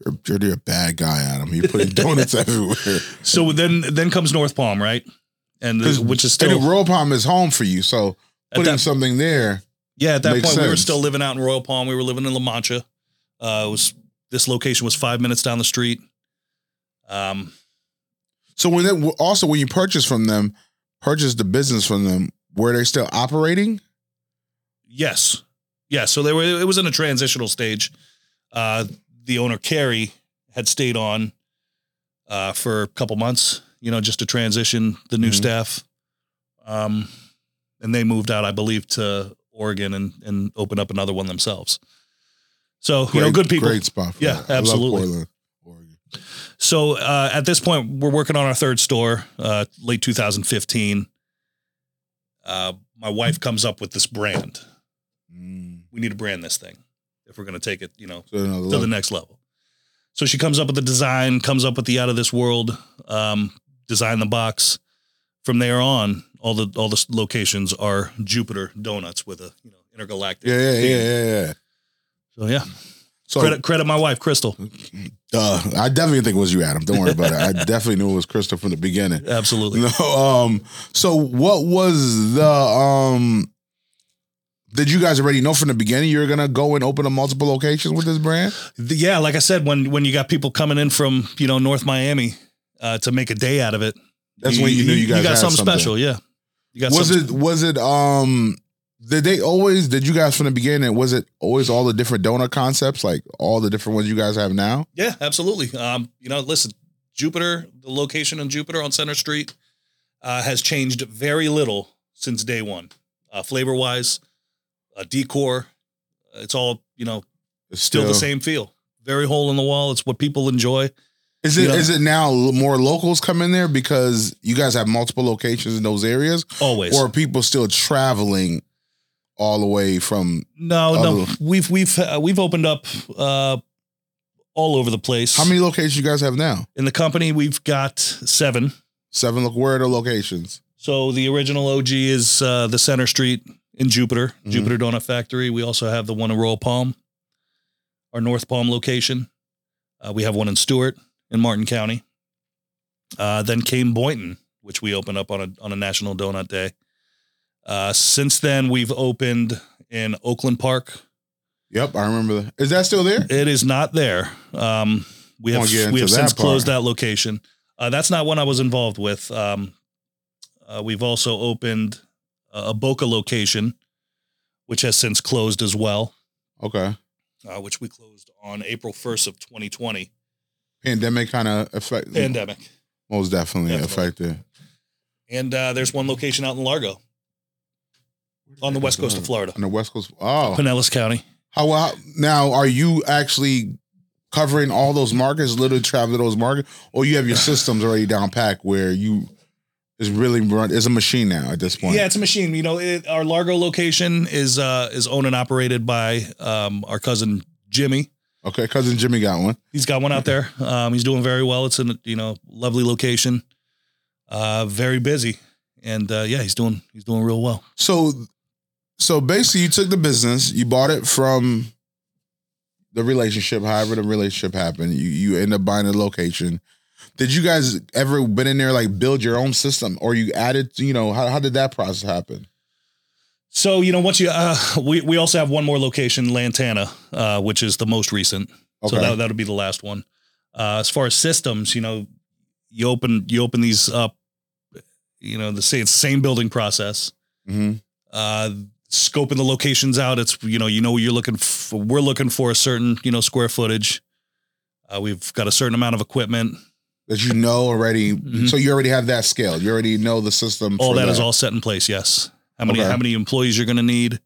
[0.04, 1.54] you're, you're the bad guy, Adam.
[1.54, 2.76] You're putting donuts everywhere.
[3.22, 5.04] So then, then comes North Palm, right?
[5.62, 7.82] And the- which is still Royal Palm is home for you.
[7.82, 8.16] So
[8.54, 9.64] putting that, something there.
[9.98, 10.16] yeah.
[10.16, 11.88] At that point, we were still living out in Royal Palm.
[11.88, 12.84] We were living in La Mancha.
[13.40, 13.94] Uh, it was
[14.32, 16.02] this location was five minutes down the street.
[17.10, 17.54] Um,
[18.56, 20.56] So when it, also when you purchase from them,
[21.02, 23.82] purchase the business from them, were they still operating?
[24.88, 25.44] Yes.
[25.90, 26.06] Yeah.
[26.06, 27.92] So they were it was in a transitional stage.
[28.52, 28.86] Uh
[29.24, 30.12] the owner Carrie
[30.52, 31.32] had stayed on
[32.28, 35.36] uh for a couple months, you know, just to transition the new Mhm.
[35.36, 35.84] staff.
[36.66, 37.10] Um
[37.82, 41.80] and they moved out, I believe, to Oregon and and opened up another one themselves.
[42.80, 43.68] So, you know, good people.
[43.68, 44.16] Great spot.
[44.16, 44.50] For Yeah, that.
[44.50, 45.02] Absolutely.
[45.04, 45.28] Portland,
[45.64, 45.98] Oregon.
[46.58, 51.08] So uh, at this point, we're working on our third store, uh, late 2015.
[52.44, 54.62] Uh, my wife comes up with this brand.
[55.36, 55.82] Mm.
[55.92, 56.78] We need to brand this thing
[57.28, 58.80] if we're going to take it, you know, to level.
[58.80, 59.40] the next level.
[60.14, 62.78] So she comes up with the design, comes up with the out of this world
[63.08, 63.54] um,
[63.92, 64.80] design, the box.
[65.44, 69.78] From there on, all the all the locations are Jupiter donuts with a you know
[69.94, 70.48] intergalactic.
[70.50, 70.92] yeah, yeah, theme.
[70.92, 71.54] yeah, yeah, yeah.
[72.38, 72.64] So yeah,
[73.28, 74.56] So credit credit my wife Crystal.
[75.34, 76.84] uh, I definitely think it was you, Adam.
[76.84, 77.40] Don't worry about it.
[77.40, 79.28] I definitely knew it was Crystal from the beginning.
[79.40, 79.82] Absolutely.
[79.82, 80.62] No, um,
[80.94, 83.52] so what was the um
[84.74, 87.12] did you guys already know from the beginning you were gonna go and open up
[87.12, 88.54] multiple locations with this brand?
[88.78, 91.84] Yeah, like I said, when when you got people coming in from you know North
[91.84, 92.36] Miami
[92.82, 93.96] uh, to make a day out of it,
[94.40, 95.74] That's when you knew you guys got something, something.
[95.74, 95.98] special.
[95.98, 96.18] Yeah,
[96.74, 97.00] you got something.
[97.00, 98.56] Was something- it was it um
[99.08, 102.24] did they always did you guys from the beginning was it always all the different
[102.24, 104.86] donut concepts like all the different ones you guys have now?
[104.94, 105.76] Yeah, absolutely.
[105.80, 106.72] Um, you know, listen,
[107.14, 109.54] Jupiter, the location in Jupiter on Center Street,
[110.22, 112.90] uh, has changed very little since day one.
[113.34, 114.20] Uh, flavor wise,
[114.96, 115.66] uh, decor,
[116.36, 117.24] it's all you know,
[117.72, 118.72] It's still the same feel.
[119.04, 119.92] Very hole in the wall.
[119.92, 120.90] It's what people enjoy.
[121.44, 121.96] Is it is Yeah.
[121.96, 126.04] it now more locals come in there because you guys have multiple locations in those
[126.04, 126.96] areas, Always.
[126.96, 128.62] or are people still traveling
[129.38, 130.44] all the way from?
[130.58, 131.26] no, no.
[131.40, 132.86] We've we've uh, we've opened up
[133.18, 133.58] uh,
[134.54, 135.36] all over the place.
[135.36, 136.66] How many locations do you guys have now?
[136.76, 137.32] in the company?
[137.32, 138.74] We've got seven.
[139.10, 139.44] Seven.
[139.44, 140.62] Look, where are the locations?
[140.78, 143.44] So the original OG is uh, the Center Street
[143.76, 144.52] in Jupiter, Mhm.
[144.52, 145.50] Jupiter Donut Factory.
[145.50, 146.94] We also have the one in Royal Palm,
[148.14, 149.28] our North Palm location.
[150.00, 150.98] Uh, we have one in Stuart
[151.32, 152.04] in Martin County.
[153.18, 156.72] Uh, then came Boynton, which we opened up on a on a National Donut Day.
[157.66, 161.02] Uh, since then, we've opened in Oakland Park.
[161.72, 162.54] Yep, I remember that.
[162.58, 163.26] Is that still there?
[163.30, 164.30] It is not there.
[164.54, 165.06] Um,
[165.42, 166.38] we have we have since part.
[166.38, 167.42] closed that location.
[167.78, 169.32] Uh, that's not one I was involved with.
[169.32, 169.74] Um,
[170.68, 172.00] uh, we've also opened
[172.54, 173.74] a, a Boca location,
[174.68, 176.14] which has since closed as well,
[176.64, 176.96] Okay.
[177.50, 180.12] uh, which we closed on April first of 2020.
[180.84, 182.58] Pandemic kind of affect Pandemic,
[183.10, 184.04] most definitely, Definitely.
[184.04, 184.44] affected.
[185.30, 187.00] and uh, there's one location out in Largo
[188.62, 190.12] on the west coast of Florida, On the west coast.
[190.20, 191.24] Oh, Pinellas County.
[191.52, 192.52] how, how now?
[192.54, 193.78] Are you actually
[194.32, 195.58] covering all those markets?
[195.58, 199.28] Literally travel to those markets, or you have your systems already down packed where you
[200.00, 200.72] is really run?
[200.72, 201.96] is a machine now at this point.
[201.96, 202.54] Yeah, it's a machine.
[202.56, 207.00] You know, it, our Largo location is uh, is owned and operated by um, our
[207.00, 208.10] cousin Jimmy.
[208.44, 209.56] Okay, cousin Jimmy got one.
[209.72, 210.50] He's got one out there.
[210.60, 211.66] Um, he's doing very well.
[211.66, 213.44] It's a you know lovely location,
[214.30, 215.38] uh, very busy,
[215.84, 217.64] and uh, yeah, he's doing he's doing real well.
[217.76, 218.14] So,
[218.98, 221.68] so basically, you took the business, you bought it from
[222.94, 223.62] the relationship.
[223.62, 226.62] However, the relationship happened, you you end up buying a location.
[227.18, 230.80] Did you guys ever been in there like build your own system, or you added?
[230.80, 232.48] You know, how how did that process happen?
[233.54, 237.42] So you know, once you uh, we we also have one more location, Lantana, uh,
[237.42, 238.50] which is the most recent.
[238.84, 238.96] Okay.
[238.96, 240.04] So that that'll be the last one.
[240.56, 242.08] Uh, as far as systems, you know,
[242.70, 244.16] you open you open these up.
[245.20, 247.12] You know, the same same building process.
[247.46, 247.74] hmm
[248.12, 248.52] Uh,
[248.90, 250.18] scoping the locations out.
[250.18, 251.82] It's you know you know you're looking for.
[251.82, 254.02] We're looking for a certain you know square footage.
[254.90, 256.56] Uh, we've got a certain amount of equipment.
[257.08, 258.14] That you know already.
[258.16, 258.50] Mhm.
[258.50, 259.62] So you already have that scale.
[259.62, 260.78] You already know the system.
[260.80, 261.90] All for that is all set in place.
[261.90, 262.32] Yes.
[262.62, 262.90] How many Okay.
[262.90, 264.20] how many employees you're going to need?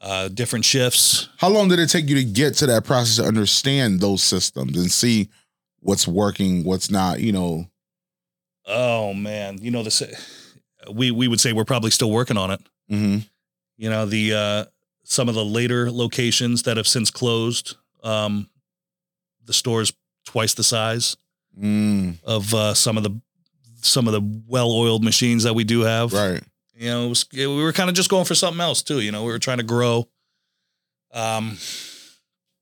[0.00, 1.28] Uh, different shifts.
[1.38, 4.76] How long did it take you to get to that process to understand those systems
[4.78, 5.28] and see
[5.80, 7.18] what's working, what's not?
[7.20, 7.66] You know.
[8.66, 10.02] Oh man, you know this.
[10.92, 12.60] We we would say we're probably still working on it.
[12.88, 13.18] hmm
[13.76, 14.64] You know the uh,
[15.04, 17.76] some of the later locations that have since closed.
[18.04, 18.48] Um,
[19.46, 19.92] the store's
[20.26, 21.16] twice the size
[21.58, 23.20] Mm, of uh, some of the
[23.80, 26.12] some of the well-oiled machines that we do have.
[26.12, 26.42] right.
[26.78, 29.00] You know, it was, we were kind of just going for something else too.
[29.00, 30.08] You know, we were trying to grow,
[31.12, 31.58] um,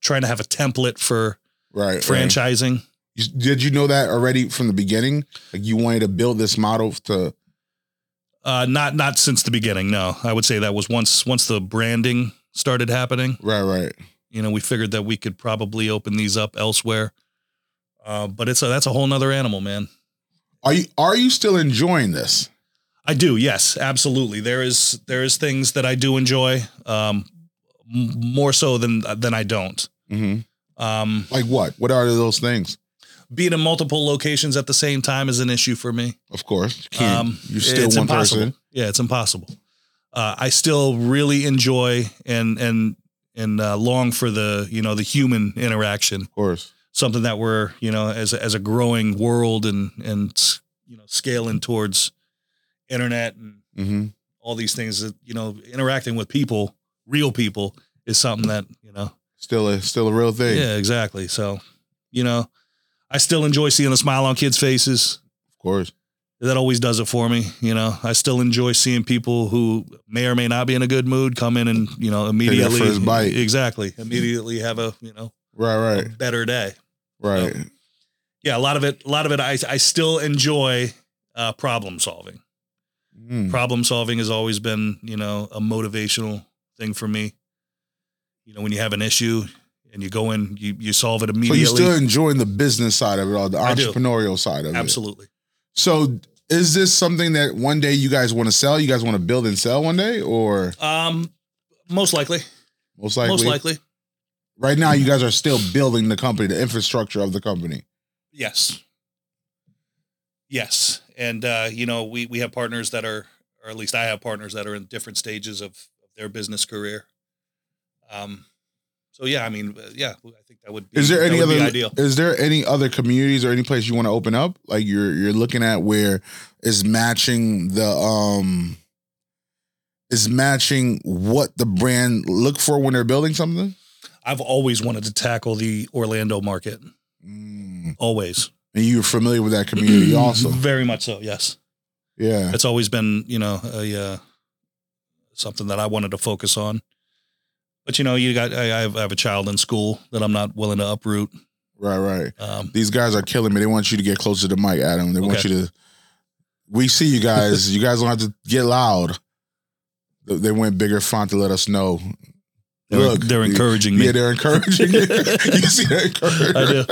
[0.00, 1.38] trying to have a template for
[1.72, 1.96] Right.
[1.96, 2.02] right.
[2.02, 2.82] franchising.
[3.14, 5.24] You- Did you know that already from the beginning?
[5.52, 7.34] Like you wanted to build this model to.
[8.44, 9.90] Uh, not not since the beginning.
[9.90, 13.36] No, I would say that was once once the branding started happening.
[13.42, 13.62] Right.
[13.62, 13.92] Right.
[14.30, 17.12] You know, we figured that we could probably open these up elsewhere.
[18.04, 19.88] Uh, but it's a that's a whole nother animal, man.
[20.62, 22.48] Are you Are you still enjoying this?
[23.06, 24.40] I do, yes, absolutely.
[24.40, 27.24] There is there is things that I do enjoy, um,
[27.94, 29.88] m- more so than than I don't.
[30.08, 30.38] hmm
[30.76, 31.74] Um, Like what?
[31.78, 32.78] What are those things?
[33.34, 36.14] being in multiple locations at the same time is an issue for me.
[36.30, 37.18] Of course, you can't.
[37.20, 38.42] Um, You're still one impossible.
[38.44, 38.54] person.
[38.70, 39.48] Yeah, it's impossible.
[40.12, 42.96] Uh, I still really enjoy and and
[43.34, 46.22] and uh, long for the you know the human interaction.
[46.22, 46.72] Of course.
[46.92, 51.04] Something that we're you know as a, as a growing world and and you know
[51.06, 52.12] scaling towards
[52.88, 54.06] internet and hmm
[54.40, 57.74] all these things that you know interacting with people, real people,
[58.06, 59.10] is something that you know.
[59.38, 60.56] Still a still a real thing.
[60.56, 61.26] Yeah, exactly.
[61.28, 61.58] So
[62.12, 62.48] you know,
[63.10, 65.18] I still enjoy seeing the smile on kids' faces.
[65.48, 65.90] Of course.
[66.40, 67.46] that always does it for me.
[67.60, 70.86] You know, I still enjoy seeing people who may or may not be in a
[70.86, 73.34] good mood come in and you know immediately first bite.
[73.36, 75.76] exactly immediately have a you know Right.
[76.04, 76.18] Right.
[76.18, 76.74] better day.
[77.18, 77.52] Right.
[78.44, 80.92] Yeah, a lot of it, a lot of it, I I still enjoy
[81.34, 82.38] uh, problem solving.
[83.18, 83.50] Mm.
[83.50, 86.44] Problem solving has always been you know a motivational
[86.78, 87.32] thing for me.
[88.44, 89.44] You know, when you have an issue
[89.92, 91.58] and you go in, you you solve it immediately.
[91.60, 94.78] you're still enjoying the business side of it all, the entrepreneurial side of it.
[94.78, 95.26] Absolutely.
[95.72, 98.78] So is this something that one day you guys want to sell?
[98.78, 101.30] You guys want to build and sell one day, or Um,
[101.88, 102.38] most likely,
[102.96, 103.32] most likely?
[103.32, 103.78] most likely,
[104.58, 107.82] Right now, you guys are still building the company, the infrastructure of the company.
[108.32, 108.78] Yes.
[110.48, 111.00] Yes.
[111.16, 113.26] And uh, you know, we we have partners that are
[113.64, 116.64] or at least I have partners that are in different stages of, of their business
[116.64, 117.06] career.
[118.10, 118.46] Um
[119.12, 121.54] so yeah, I mean, uh, yeah, I think that would be Is there any other?
[121.54, 121.90] ideal.
[121.96, 124.58] Is there any other communities or any place you want to open up?
[124.66, 126.20] Like you're you're looking at where
[126.62, 128.76] is matching the um
[130.10, 133.74] is matching what the brand look for when they're building something.
[134.22, 136.80] I've always wanted to tackle the Orlando market.
[137.26, 137.96] Mm.
[137.98, 138.50] Always.
[138.76, 140.50] And you're familiar with that community also.
[140.50, 141.56] Very much so, yes.
[142.18, 142.52] Yeah.
[142.54, 144.16] It's always been, you know, a uh,
[145.32, 146.80] something that I wanted to focus on.
[147.86, 150.22] But you know, you got I I have, I have a child in school that
[150.22, 151.30] I'm not willing to uproot.
[151.78, 152.32] Right, right.
[152.40, 153.60] Um, These guys are killing me.
[153.60, 155.12] They want you to get closer to the mic, Adam.
[155.14, 155.48] They want Okay.
[155.48, 155.72] you to.
[156.70, 157.70] We see you guys.
[157.74, 159.18] you guys don't have to get loud.
[160.26, 162.00] They went bigger font to let us know.
[162.90, 164.06] They're, Look, they're encouraging me.
[164.06, 164.92] Yeah, they're encouraging.
[164.92, 166.56] you see they're encouraging.
[166.56, 166.84] I do.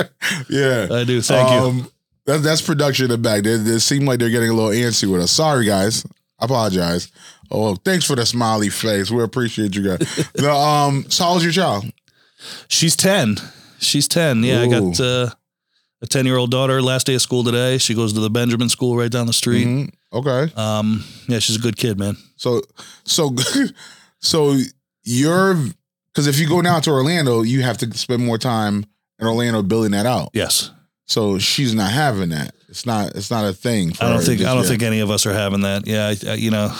[0.49, 0.87] Yeah.
[0.91, 1.21] I do.
[1.21, 1.57] Thank you.
[1.57, 1.91] Um,
[2.25, 3.43] That, that's production in the back.
[3.43, 5.31] They, they seem like they're getting a little antsy with us.
[5.31, 6.05] Sorry, guys.
[6.39, 7.11] I apologize.
[7.49, 9.09] Oh, thanks for the smiley face.
[9.11, 10.29] We appreciate you guys.
[10.33, 11.85] the, um, so how's your child?
[12.67, 13.37] She's 10.
[13.79, 14.43] She's 10.
[14.43, 15.29] Yeah, I got uh,
[16.01, 16.81] a 10 year old daughter.
[16.81, 17.77] Last day of school today.
[17.77, 19.67] She goes to the Benjamin School right down the street.
[19.67, 19.93] Mhm.
[20.11, 20.53] Okay.
[20.55, 22.17] Um, yeah, she's a good kid, man.
[22.37, 22.61] So,
[23.03, 23.35] so,
[24.19, 24.57] so
[25.03, 25.57] you're
[26.15, 28.85] because if you go down to Orlando, you have to spend more time
[29.19, 30.29] in Orlando building that out.
[30.31, 30.71] Yes.
[31.07, 32.55] So she's not having that.
[32.69, 33.15] It's not.
[33.15, 33.93] It's not a thing.
[33.93, 34.67] For I don't think I don't yet.
[34.67, 35.85] think any of us are having that.
[35.85, 36.73] Yeah, I, I- you know,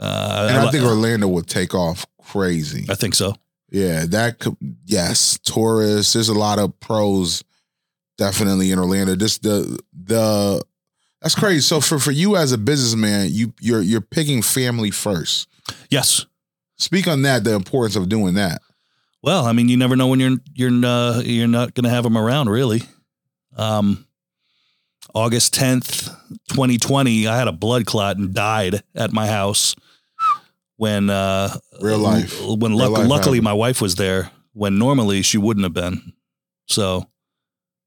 [0.00, 2.86] uh, And I, I, think Orlando would take off crazy.
[2.88, 3.34] I think so.
[3.70, 4.56] Yeah, that could.
[4.86, 6.14] Yes, tourists.
[6.14, 7.44] There's a lot of pros,
[8.16, 9.14] definitely in Orlando.
[9.14, 10.64] Just the the.
[11.20, 11.60] That's crazy.
[11.60, 15.46] So for for you as a businessman, you you're you're picking family first.
[15.90, 16.24] Yes.
[16.78, 17.44] Speak on that.
[17.44, 18.62] The importance of doing that.
[19.22, 22.04] Well, I mean, you never know when you're you're uh, you're not going to have
[22.04, 22.82] them around, really.
[23.56, 24.06] Um,
[25.14, 26.08] August tenth,
[26.52, 29.74] twenty twenty, I had a blood clot and died at my house
[30.76, 32.40] when uh, Real life.
[32.42, 33.44] When Real luck- life luckily happened.
[33.44, 36.12] my wife was there when normally she wouldn't have been.
[36.66, 37.08] So,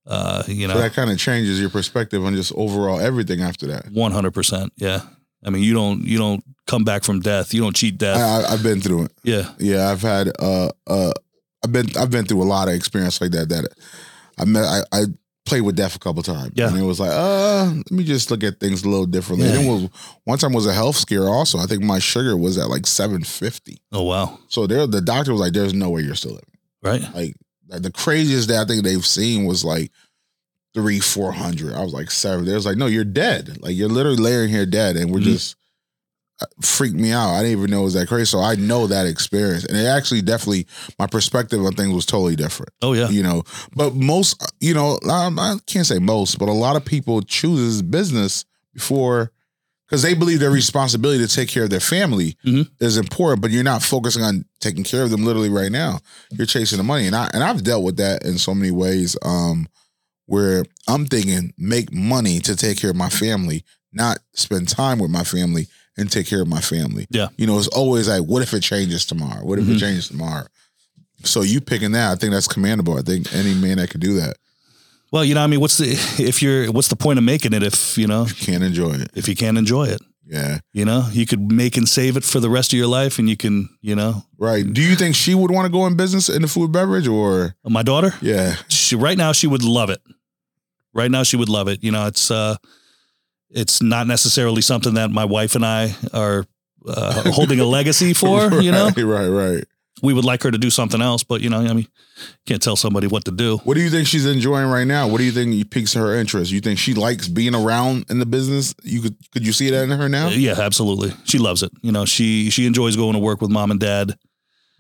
[0.07, 3.67] uh, you So know, that kind of changes your perspective on just overall everything after
[3.67, 3.89] that.
[3.91, 4.73] one hundred percent.
[4.75, 5.01] Yeah.
[5.43, 7.53] I mean, you don't you don't come back from death.
[7.53, 8.17] You don't cheat death.
[8.17, 9.11] I, I've been through it.
[9.23, 9.49] yeah.
[9.59, 11.11] Yeah, I've had uh uh
[11.63, 13.49] I've been I've been through a lot of experience like that.
[13.49, 13.67] That
[14.37, 15.03] I met I, I
[15.45, 16.51] played with death a couple times.
[16.55, 16.67] Yeah.
[16.69, 19.47] and it was like uh let me just look at things a little differently.
[19.47, 19.55] Yeah.
[19.55, 19.89] And it was
[20.25, 21.27] one time was a health scare.
[21.27, 23.81] Also, I think my sugar was at like seven fifty.
[23.91, 24.39] Oh wow.
[24.47, 26.45] So there, the doctor was like, "There's no way you're still living."
[26.83, 27.01] Right.
[27.15, 27.35] Like
[27.67, 29.91] like, the craziest that I think they've seen was like
[30.73, 31.73] three four hundred.
[31.73, 32.45] I was like seven.
[32.45, 33.57] They was like, "No, you're dead.
[33.61, 35.23] Like you're literally laying here dead," and we're Mhm.
[35.33, 35.55] just
[36.41, 37.29] uh, freaked me out.
[37.35, 38.25] I didn't even know it was that crazy.
[38.25, 40.65] So I know that experience, and it actually definitely
[40.97, 42.69] my perspective on things was totally different.
[42.81, 43.09] Oh yeah.
[43.09, 43.43] You know,
[43.75, 48.43] but most, you know, I can't say most, but a lot of people chooses business
[48.73, 49.31] before
[49.87, 52.69] because they believe their responsibility to take care of their family Mhm.
[52.79, 55.99] is important, but you're not focusing on taking care of them literally right now.
[56.31, 59.15] You're chasing the money, and I and I've dealt with that in so many ways.
[59.21, 59.67] Um,
[60.25, 65.11] where I'm thinking make money to take care of my family, not spend time with
[65.11, 67.05] my family and take care of my family.
[67.09, 67.27] Yeah.
[67.37, 69.43] You know, it's always like, what if it changes tomorrow?
[69.45, 69.79] What if it Mhm.
[69.79, 70.47] changes tomorrow?
[71.23, 72.97] So you picking that, I think that's commendable.
[72.97, 74.37] I think any man that could do that
[75.11, 75.89] Well, you know, I mean, what's the
[76.23, 79.11] if you're what's the point of making it if you know you can't enjoy it.
[79.13, 80.01] if you can't enjoy it?
[80.25, 80.59] Yeah.
[80.71, 83.29] You know, you could make and save it for the rest of your life, and
[83.29, 84.71] you can, you know, Right.
[84.71, 87.55] Do you think she would want to go in business in the food beverage or
[87.65, 88.13] my daughter.
[88.21, 88.55] yeah.
[88.69, 90.01] she right now she would love it.
[90.93, 91.83] Right now she would love it.
[91.83, 92.55] You know, it's uh
[93.49, 96.45] it's not necessarily something that my wife and I are
[96.87, 98.85] uh, holding a legacy for, you know.
[98.85, 99.63] Right, right, right.
[100.01, 101.87] We would like her to do something else, but you know, I mean,
[102.47, 103.57] can't tell somebody what to do.
[103.63, 105.07] What do you think she's enjoying right now?
[105.07, 106.51] What do you think piques her interest?
[106.51, 108.73] You think she likes being around in the business?
[108.83, 110.29] You could could you see that in her now?
[110.29, 111.13] Yeah, absolutely.
[111.25, 111.71] She loves it.
[111.81, 114.17] You know, she she enjoys going to work with mom and dad.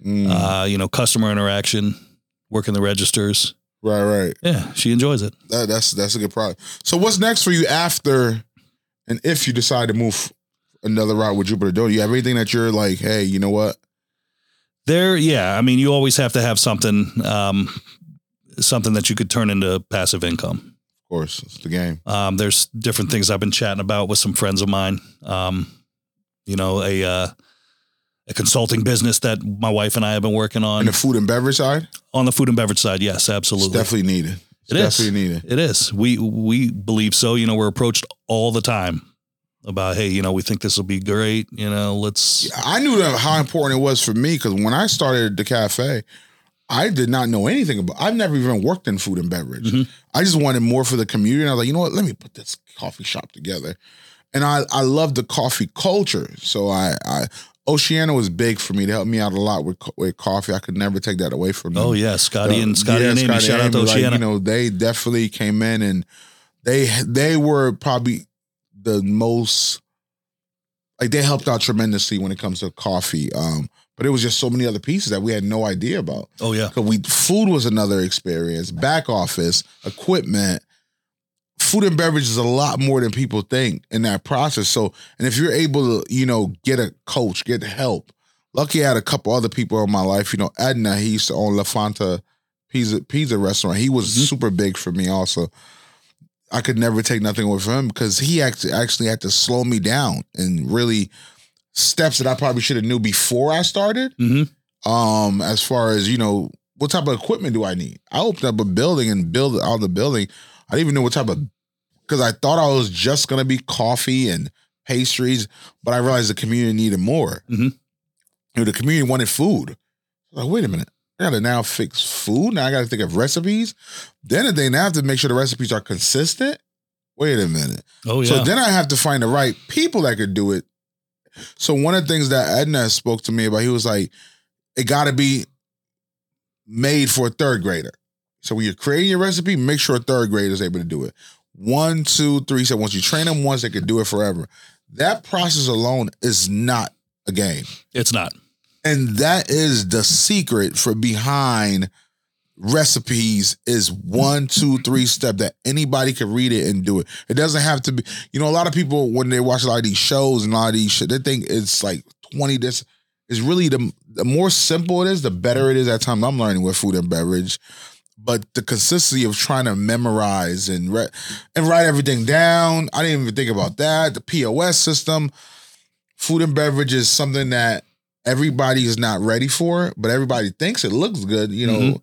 [0.03, 1.93] Mm, Uh, you know, customer interaction,
[2.49, 3.53] working the registers.
[3.83, 4.33] right, right.
[4.41, 5.35] Yeah, she enjoys it.
[5.49, 6.61] That, that's that's a good product.
[6.83, 8.43] So what's next for you after
[9.07, 10.31] and if you decide to move
[10.83, 13.75] another route with Jupiter Do you have anything that you're like, hey, you know what?
[14.91, 15.57] There, yeah.
[15.57, 17.69] I mean, you always have to have something, um,
[18.59, 20.75] something that you could turn into passive income.
[21.05, 22.01] Of course, it's the game.
[22.05, 24.99] Um, there's different things I've been chatting about with some friends of mine.
[25.23, 25.71] Um,
[26.45, 27.27] you know, a uh,
[28.27, 31.15] a consulting business that my wife and I have been working on And the food
[31.15, 33.01] and beverage side, on the food and beverage side.
[33.01, 34.39] Yes, it's absolutely, definitely needed.
[34.63, 34.97] It's It is.
[34.97, 35.43] definitely needed.
[35.53, 35.93] it is.
[35.93, 37.35] We we believe so.
[37.35, 39.01] You know, we're approached all the time
[39.65, 41.47] about, hey, you know, we think this will be great.
[41.51, 42.49] You know, let's.
[42.65, 46.01] I knew that how important it was for me because when I started the cafe,
[46.69, 47.97] I did not know anything about.
[47.99, 49.71] I've never even worked in food and beverage.
[49.71, 49.87] Mhm.
[50.13, 51.41] I just wanted more for the community.
[51.43, 51.91] And I was like, you know what?
[51.91, 53.75] Let me put this coffee shop together.
[54.33, 56.29] And I I love the coffee culture.
[56.37, 57.27] So I I
[57.67, 60.53] Oceana was big for me to help me out a lot with co- with coffee.
[60.53, 61.83] I could never take that away from them.
[61.85, 63.27] Oh yeah, Scotty and Scotty yeah, and Amy.
[63.27, 64.15] Scotty Shout out to Amy, like, Oceana.
[64.15, 66.05] you know, they definitely came in and
[66.63, 68.25] they they were probably
[68.83, 69.81] the most
[70.99, 73.31] like they helped out tremendously when it comes to coffee.
[73.33, 76.29] Um, but it was just so many other pieces that we had no idea about.
[76.39, 80.63] oh yeah, Cause we food was another experience, back office, equipment.
[81.59, 84.67] Food and beverage is a lot more than people think in that process.
[84.67, 88.11] So, and if you're able to, you know, get a coach, get help.
[88.53, 90.33] Lucky I had a couple other people in my life.
[90.33, 92.21] You know, Edna, he used to own La Fanta
[92.69, 93.77] pizza pizza restaurant.
[93.77, 94.27] He was Mhm.
[94.27, 95.49] super big for me also.
[96.51, 99.63] I could never take nothing away from him because he actually actually had to slow
[99.63, 101.09] me down and really
[101.73, 104.13] steps that I probably should have knew before I started.
[104.17, 104.43] Hmm
[104.83, 107.99] um as far as you know what type of equipment do i need?
[108.11, 110.27] I opened up a building and built out the building.
[110.69, 111.37] I didn't even know what type of
[112.01, 114.49] because i thought i was just going to be coffee and
[114.87, 115.47] pastries
[115.83, 117.43] but i realized the community needed more.
[117.47, 117.59] Mhm.
[117.65, 119.69] you know, the community wanted food.
[119.69, 119.75] I
[120.37, 120.89] was like wait a minute
[121.21, 123.75] i gotta now fix food now i gotta think of recipes
[124.23, 126.57] then the thing now i have to make sure the recipes are consistent
[127.17, 128.29] wait a minute Oh yeah.
[128.29, 130.65] so then I have to find the right people that could do it.
[131.57, 134.09] So one of the things that Edna spoke to me about, he was like,
[134.75, 135.45] it got to be
[136.67, 137.91] made for a third grader.
[138.41, 141.03] So when you're creating your recipe, make sure a third grader is able to do
[141.03, 141.13] it.
[141.53, 142.65] One, two, three.
[142.65, 144.47] So once you train them once, they can do it forever.
[144.93, 146.91] That process alone is not
[147.27, 147.65] a game.
[147.93, 148.33] it's not.
[148.83, 151.89] And that is the secret for behind
[152.57, 157.07] recipes is one, two, three step that anybody can read it and do it.
[157.27, 159.67] It doesn't have to be, you know, a lot of people when they watch a
[159.67, 162.03] lot of these shows and a lot of these shit, they think it's like
[162.33, 162.85] 20 this
[163.29, 166.23] is really the the more simple it is, the better it is at times.
[166.23, 167.59] I'm learning with food and beverage.
[168.23, 171.07] But the consistency of trying to memorize and re-
[171.55, 174.13] and write everything down, I didn't even think about that.
[174.13, 175.31] The POS system,
[176.17, 177.85] food and beverage is something that
[178.25, 181.79] everybody is not ready for it, but everybody thinks it looks good, you know.
[181.79, 182.01] Mhm.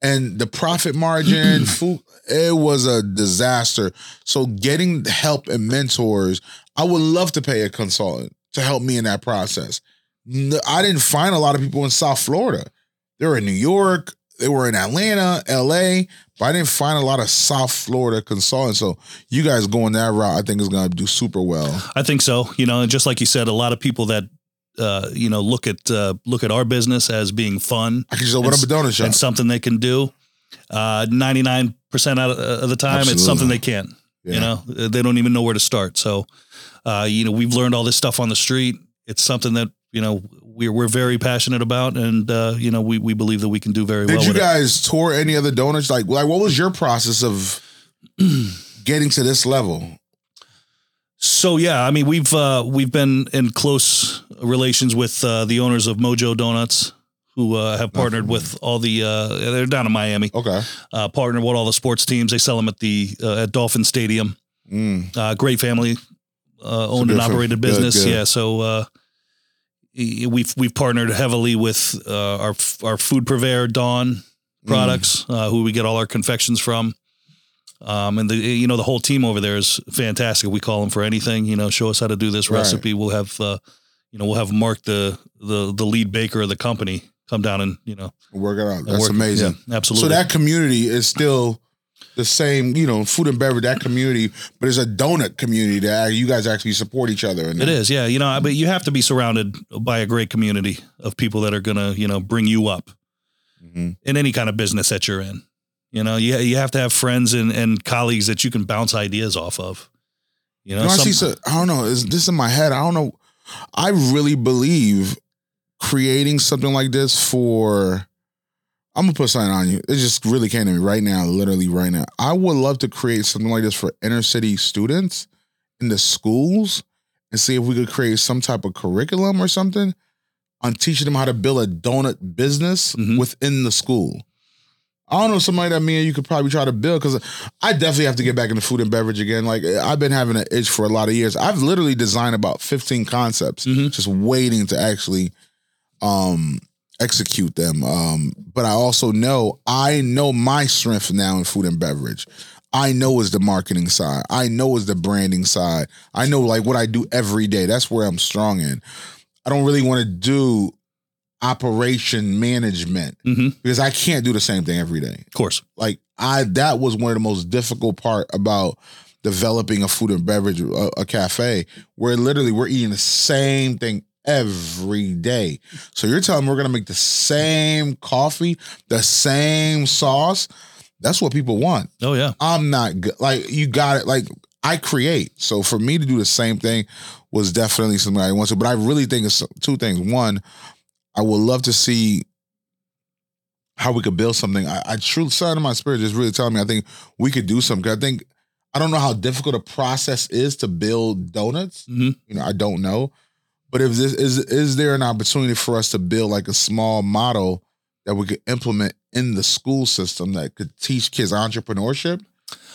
[0.00, 3.92] And the profit margin, food, it was a disaster.
[4.24, 6.40] So getting help and mentors,
[6.76, 9.80] I would love to pay a consultant to help me in that process.
[10.66, 12.64] I didn't find a lot of people in South Florida.
[13.18, 16.02] They were in New York, they were in Atlanta, LA,
[16.38, 18.78] but I didn't find a lot of South Florida consultants.
[18.78, 18.96] So
[19.30, 21.82] you guys going that route, I think is going to do super well.
[21.96, 22.48] I think so.
[22.56, 24.24] You know, and just like you said, a lot of people that
[24.78, 28.24] uh, you know look at uh, look at our business as being fun I can
[28.24, 29.06] just open And up a donut shop.
[29.06, 30.12] and something they can do.
[30.72, 33.90] Ninety nine percent out of, of the time, it's something they can't.
[34.24, 34.34] Yeah.
[34.34, 35.96] You know, they don't even know where to start.
[35.96, 36.26] So,
[36.84, 38.76] uh, you know, we've learned all this stuff on the street.
[39.06, 42.98] It's something that you know we're we're very passionate about, and uh, you know we
[42.98, 44.40] we believe that we can do very Did well you with it.
[44.40, 45.88] guys tour any other donuts?
[45.90, 47.62] Like, like what was your process of
[48.84, 49.97] getting to this level?
[51.18, 55.86] So yeah, I mean we've uh, we've been in close relations with uh, the owners
[55.86, 56.92] of Mojo Donuts,
[57.34, 59.02] who uh, have partnered with all the.
[59.02, 60.30] Uh, they're down in Miami.
[60.32, 60.60] Okay.
[60.92, 62.30] Uh, partnered with all the sports teams.
[62.30, 64.36] They sell them at the uh, at Dolphin Stadium.
[64.70, 65.16] Mm.
[65.16, 65.96] Uh, great family
[66.64, 68.04] uh, owned and operated business.
[68.04, 68.12] good.
[68.12, 68.84] Yeah, so
[69.94, 72.54] we've we've partnered heavily with uh, our
[72.84, 74.22] our food purveyor Dawn
[74.64, 74.68] Mm.
[74.68, 76.92] Products, uh, who we get all our confections from.
[77.80, 80.50] Um, and the you know the whole team over there is fantastic.
[80.50, 81.44] We call them for anything.
[81.44, 82.58] You know, show us how to do this Right.
[82.58, 82.92] recipe.
[82.94, 83.58] We'll have uh,
[84.10, 87.60] you know we'll have Mark the the the lead baker of the company come down
[87.60, 88.78] and you know Work it out.
[88.78, 89.56] and That's work- amazing.
[89.68, 90.08] Yeah, absolutely.
[90.08, 91.60] So that community is still
[92.16, 96.08] the same, you know, food and beverage, that community, but it's a donut community that
[96.12, 97.48] you guys actually support each other.
[97.50, 98.06] in It is, yeah.
[98.06, 101.54] You know, but you have to be surrounded by a great community of people that
[101.54, 102.90] are gonna, you know, bring you up
[103.64, 103.96] Mhm.
[104.02, 105.42] in any kind of business that you're in.
[105.90, 108.94] You know, you you have to have friends and, and colleagues that you can bounce
[108.94, 109.88] ideas off of.
[110.64, 111.12] You know, You know, I some- see.
[111.12, 111.84] So, I don't know.
[111.84, 112.72] Is this in my head?
[112.72, 113.12] I don't know.
[113.74, 115.16] I really believe
[115.80, 118.06] creating something like this for.
[118.94, 119.78] I'm gonna put something on you.
[119.88, 122.04] It just really came to me right now, literally right now.
[122.18, 125.28] I would love to create something like this for inner city students
[125.80, 126.82] in the schools
[127.30, 129.94] and see if we could create some type of curriculum or something
[130.62, 133.18] on teaching them how to build a donut business Mhm.
[133.18, 134.20] within the school.
[135.10, 137.22] I don't know somebody that me and you could probably try to build because
[137.62, 139.44] I definitely have to get back into food and beverage again.
[139.46, 141.36] Like I've been having an itch for a lot of years.
[141.36, 143.90] I've literally designed about 15 concepts, Mhm.
[143.90, 145.32] just waiting to actually
[146.02, 146.58] um
[147.00, 147.82] execute them.
[147.84, 152.26] Um, but I also know I know my strength now in food and beverage.
[152.72, 154.24] I know is the marketing side.
[154.28, 155.86] I know is the branding side.
[156.12, 157.66] I know like what I do every day.
[157.66, 158.82] That's where I'm strong in.
[159.46, 160.72] I don't really want to do
[161.42, 163.54] operation management Mhm.
[163.62, 165.62] because I can't do the same thing every day of course.
[165.76, 168.78] like I that was one of the most difficult part about
[169.22, 171.66] developing a food and beverage a, a cafe
[171.96, 175.58] where literally we're eating the same thing every day.
[175.94, 178.56] So you're telling me we're gonna make the same coffee,
[178.88, 180.48] the same sauce.
[181.00, 181.90] That's what people want.
[182.02, 182.32] Oh yeah.
[182.40, 183.14] I'm not good.
[183.20, 184.06] Like you got it.
[184.06, 184.24] Like
[184.62, 185.32] I create.
[185.40, 186.84] So for me to do the same thing
[187.30, 188.56] was definitely something I want to.
[188.56, 190.00] But I really think it's two things.
[190.00, 190.42] One,
[191.18, 192.22] I would love to see
[193.76, 194.68] how we could build something.
[194.68, 196.84] I, I truly, something in my spirit just really telling me I think
[197.18, 197.90] we could do something.
[197.90, 198.24] I think
[198.72, 201.86] I don't know how difficult a process is to build donuts.
[201.88, 202.14] Mhm.
[202.28, 203.10] You know, I don't know.
[203.70, 207.02] But if this is is there an opportunity for us to build like a small
[207.02, 207.64] model
[208.06, 212.24] that we could implement in the school system that could teach kids entrepreneurship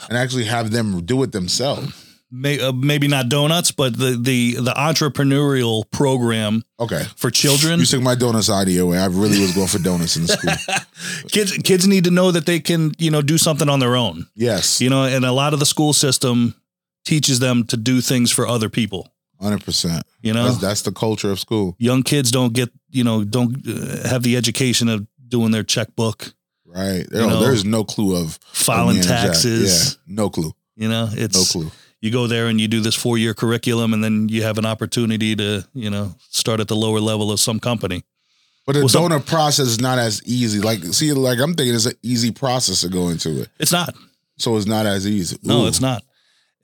[0.10, 1.94] and actually have them do it themselves?
[2.36, 7.04] May, uh, maybe not donuts, but the the the entrepreneurial program Okay.
[7.16, 7.80] for children.
[7.80, 8.98] You took my donuts idea away.
[8.98, 11.28] I really was going for donuts in the school.
[11.30, 14.26] kids kids need to know that they can you know do something on their own.
[14.36, 14.82] Yes.
[14.82, 16.56] You know, and a lot of the school system
[17.06, 19.08] teaches them to do things for other people.
[19.40, 20.04] Hundred percent.
[20.22, 23.58] You know, That's, that's the culture of school, young kids don't get you know don't
[23.68, 26.34] uh, have the education of doing their checkbook,
[26.66, 27.06] right?
[27.12, 29.28] You know, there's no clue of filing of manage that.
[29.28, 29.98] taxes.
[30.08, 30.52] Yeah, no clue.
[30.76, 31.72] You know, it's No clue.
[32.04, 34.66] You go there and you do this four year curriculum, and then you have an
[34.66, 38.04] opportunity to you know start at the lower level of some company.
[38.66, 40.60] But the Well, some- donut process is not as easy.
[40.60, 43.96] Like, see, like I'm thinking it's an easy process to go into it, It's not.
[44.38, 45.38] so it's not as easy.
[45.44, 46.04] No, it's not.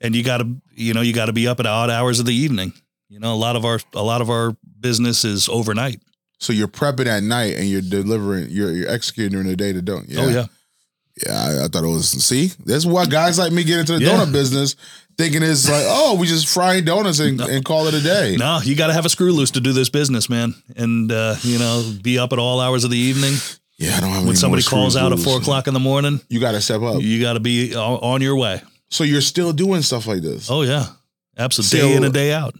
[0.00, 2.24] And you got to, you know, you got to be up at odd hours of
[2.26, 2.72] the evening.
[3.10, 6.00] You know, a lot of our, a lot of our business is overnight.
[6.38, 9.82] So you're prepping at night and you're delivering, you're you're executing during the day to
[9.82, 10.08] don't.
[10.08, 10.20] Yeah.
[10.22, 10.46] Oh yeah,
[11.26, 12.08] Yeah, I, I thought it was.
[12.08, 14.12] See, that's why guys like me get into the Yeah.
[14.24, 14.74] donut business,
[15.20, 18.36] thinking it's like, oh, we just frying donuts and, and call it a day.
[18.38, 21.36] no, you got to have a screw loose to do this business, man, and uh,
[21.42, 23.34] you know, be up at all hours of the evening.
[23.78, 24.26] Yeah, I don't have.
[24.26, 27.00] When somebody calls out at four o'clock in the morning, you got to step up.
[27.00, 28.62] you got to be on your way.
[28.90, 30.50] So you're still doing stuff like this.
[30.50, 30.86] Oh yeah,
[31.38, 32.54] absolutely, day in and day out.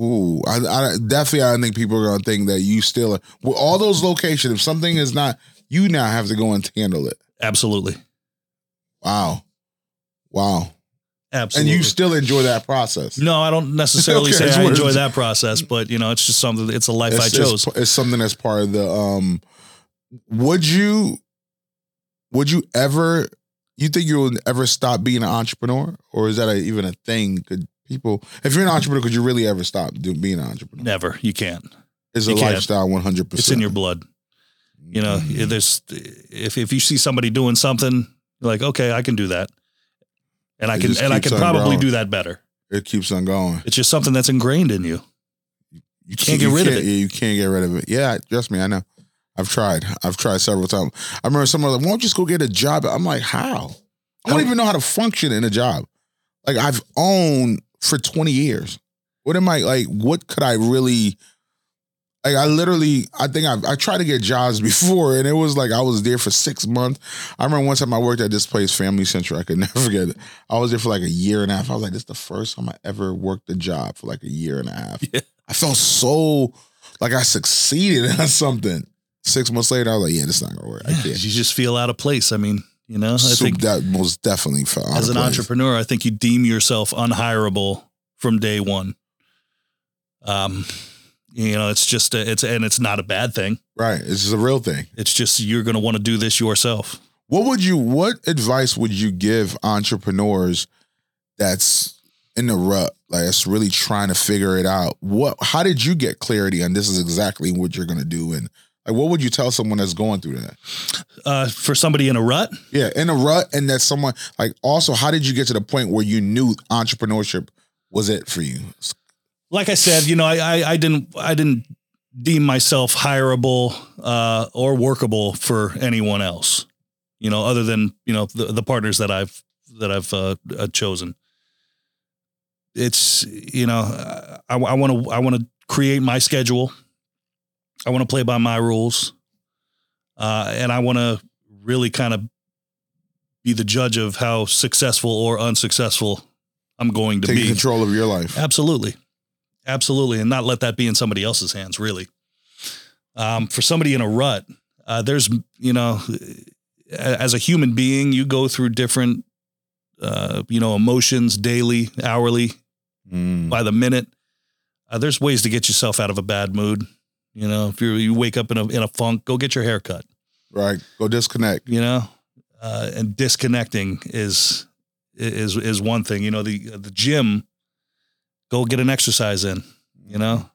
[0.00, 3.78] Ooh, I, I definitely I think people are gonna think that you still with all
[3.78, 4.54] those locations.
[4.54, 5.38] If something is not,
[5.68, 7.18] you now have to go and handle it.
[7.40, 7.96] Absolutely.
[9.02, 9.44] Wow,
[10.30, 10.70] wow,
[11.32, 11.72] Absolutely.
[11.72, 13.16] and you still enjoy that process.
[13.18, 16.38] no, I don't necessarily Okay, say I enjoy that process, but you know, it's just
[16.38, 16.68] something.
[16.74, 17.66] It's a life I chose.
[17.66, 18.86] It's, it's something that's part of the.
[18.88, 19.40] Um,
[20.28, 21.18] would you,
[22.32, 23.26] would you ever?
[23.78, 26.92] You think you will ever stop being an entrepreneur, or is that a, even a
[27.06, 27.38] thing?
[27.38, 30.84] Could people, if you're an entrepreneur, could you really ever stop do, being an entrepreneur?
[30.84, 31.18] Never.
[31.22, 31.64] You can't.
[32.14, 32.54] It's a can't.
[32.54, 33.38] lifestyle, one hundred percent.
[33.40, 34.04] It's in your blood.
[34.84, 35.48] You know, Mm-hmm.
[35.48, 38.06] there's if if you see somebody doing something,
[38.40, 39.48] you're like, okay, I can do that,
[40.62, 42.40] and I It can and I can probably do that better.
[42.70, 43.60] It keeps on going.
[43.66, 45.02] It's just something that's ingrained in you.
[46.06, 46.88] You can't get rid of can't- it.
[46.88, 47.84] Yeah, you can't get rid of it.
[47.88, 48.82] Yeah, trust me, I know.
[49.36, 49.84] I've tried.
[50.02, 50.92] I've tried several times.
[51.22, 53.22] I remember someone was like, "Why don't you just go get a job?" I'm like,
[53.22, 53.74] "How?
[54.24, 55.84] I don't even know how to function in a job.
[56.46, 58.78] Like I've owned for 20 years.
[59.24, 59.86] What am I like?
[59.86, 61.16] What could I really?
[62.24, 65.56] Like I literally, I think I've, I tried to get jobs before, and it was
[65.56, 67.00] like I was there for six months.
[67.38, 69.40] I remember one time I worked at this place, Family Central.
[69.40, 70.16] I could never forget it.
[70.48, 71.68] I was there for like a year and a half.
[71.70, 74.22] I was like, "This is the first time I ever worked a job for like
[74.22, 75.20] a year and a half." Yeah.
[75.48, 76.54] I felt so
[77.00, 78.86] like I succeeded at something.
[79.24, 80.82] Six months later, I was like, "Yeah, this is not gonna work.
[80.86, 82.30] I You can't." just feel out of place.
[82.32, 85.26] I mean, you know, I So think that most definitely felt as an place.
[85.26, 87.82] entrepreneur, I think you deem yourself unhireable
[88.18, 88.94] from day one.
[90.24, 90.64] Um,
[91.32, 93.58] you know, it's just a, it's and it's not a bad thing.
[93.76, 94.86] Right, it's a real thing.
[94.96, 97.00] It's just you're going to want to do this yourself.
[97.26, 97.76] What would you?
[97.76, 100.66] What advice would you give entrepreneurs
[101.38, 102.00] that's
[102.36, 104.96] in the rut, like it's really trying to figure it out?
[105.00, 105.36] What?
[105.40, 108.32] How did you get clarity on this is exactly what you're going to do?
[108.34, 108.50] And
[108.86, 110.56] like, what would you tell someone that's going through that?
[111.24, 114.92] Uh, for somebody in a rut, Yeah, in a rut, and that someone like also,
[114.92, 117.48] how did you get to the point where you knew entrepreneurship
[117.90, 118.60] was it for you?
[119.52, 121.66] Like I said, you know, I, I, I didn't, I didn't
[122.20, 126.66] deem myself hireable uh, or workable for anyone else,
[127.20, 129.42] you know, other than you know the, the partners that I've
[129.78, 131.14] that I've uh, uh, chosen.
[132.74, 133.82] It's you know,
[134.48, 136.72] I want to I want to create my schedule.
[137.86, 139.12] I want to play by my rules,
[140.16, 141.20] uh, and I want to
[141.62, 142.22] really kind of
[143.44, 146.22] be the judge of how successful or unsuccessful
[146.78, 147.48] I'm going to Taking be.
[147.48, 148.38] control of your life.
[148.38, 148.94] Absolutely.
[149.66, 150.20] Absolutely.
[150.20, 152.08] And not let that be in somebody else's hands, really.
[153.16, 154.44] Um, for somebody in a rut,
[154.86, 156.00] uh, there's, you know,
[156.90, 159.24] as a human being, you go through different,
[160.00, 162.52] uh, you know, emotions daily, hourly,
[163.12, 163.50] Mm.
[163.50, 164.06] by the minute.
[164.88, 166.84] Uh, there's ways to get yourself out of a bad mood.
[167.34, 169.64] You know, if you you wake up in a in a funk, go get your
[169.64, 170.04] hair cut.
[170.52, 171.68] Right, go disconnect.
[171.68, 172.08] You know,
[172.60, 174.66] uh, and disconnecting is
[175.14, 176.22] is is one thing.
[176.22, 177.46] You know, the the gym,
[178.52, 179.64] go get an exercise in.
[180.06, 180.48] You know,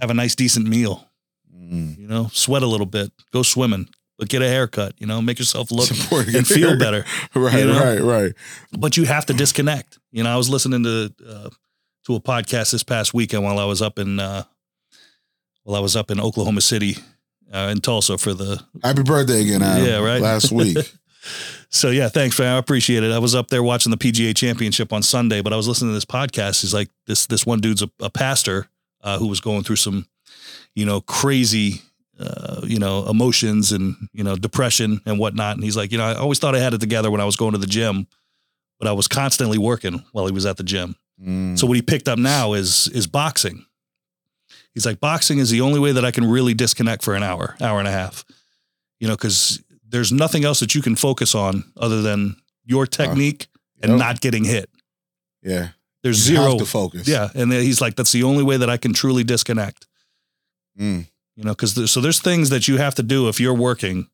[0.00, 1.08] have a nice decent meal.
[1.54, 1.96] Mm.
[1.96, 3.88] You know, sweat a little bit, go swimming,
[4.18, 4.94] but get a haircut.
[4.98, 7.04] You know, make yourself look and feel better.
[7.34, 7.80] right, you know?
[7.80, 8.32] right, right.
[8.76, 9.98] But you have to disconnect.
[10.10, 11.50] You know, I was listening to uh,
[12.06, 14.42] to a podcast this past weekend while I was up in uh,
[15.62, 16.96] while I was up in Oklahoma City
[17.52, 19.86] uh, in Tulsa for the Happy birthday again, Adam.
[19.86, 20.20] Yeah, right.
[20.20, 20.76] Last week.
[21.74, 22.54] So yeah, thanks, man.
[22.54, 23.10] I appreciate it.
[23.10, 25.94] I was up there watching the PGA Championship on Sunday, but I was listening to
[25.94, 26.60] this podcast.
[26.60, 28.68] He's like this this one dude's a, a pastor
[29.02, 30.06] uh, who was going through some,
[30.76, 31.82] you know, crazy,
[32.20, 35.56] uh, you know, emotions and you know depression and whatnot.
[35.56, 37.34] And he's like, you know, I always thought I had it together when I was
[37.34, 38.06] going to the gym,
[38.78, 40.94] but I was constantly working while he was at the gym.
[41.20, 41.58] Mm.
[41.58, 43.66] So what he picked up now is is boxing.
[44.74, 47.56] He's like, boxing is the only way that I can really disconnect for an hour,
[47.60, 48.24] hour and a half.
[49.00, 49.60] You know, because
[49.94, 52.36] there's nothing else that you can focus on other than
[52.66, 53.46] your technique
[53.82, 53.98] and Yep.
[53.98, 54.68] not getting hit.
[55.42, 55.68] yeah.
[56.02, 56.50] There's You zero.
[56.50, 57.08] have to focus.
[57.08, 59.86] Yeah, and then he's like, that's the only way that I can truly disconnect.
[60.78, 61.06] Mm.
[61.36, 64.08] You know, because there, so there's things that you have to do if you're working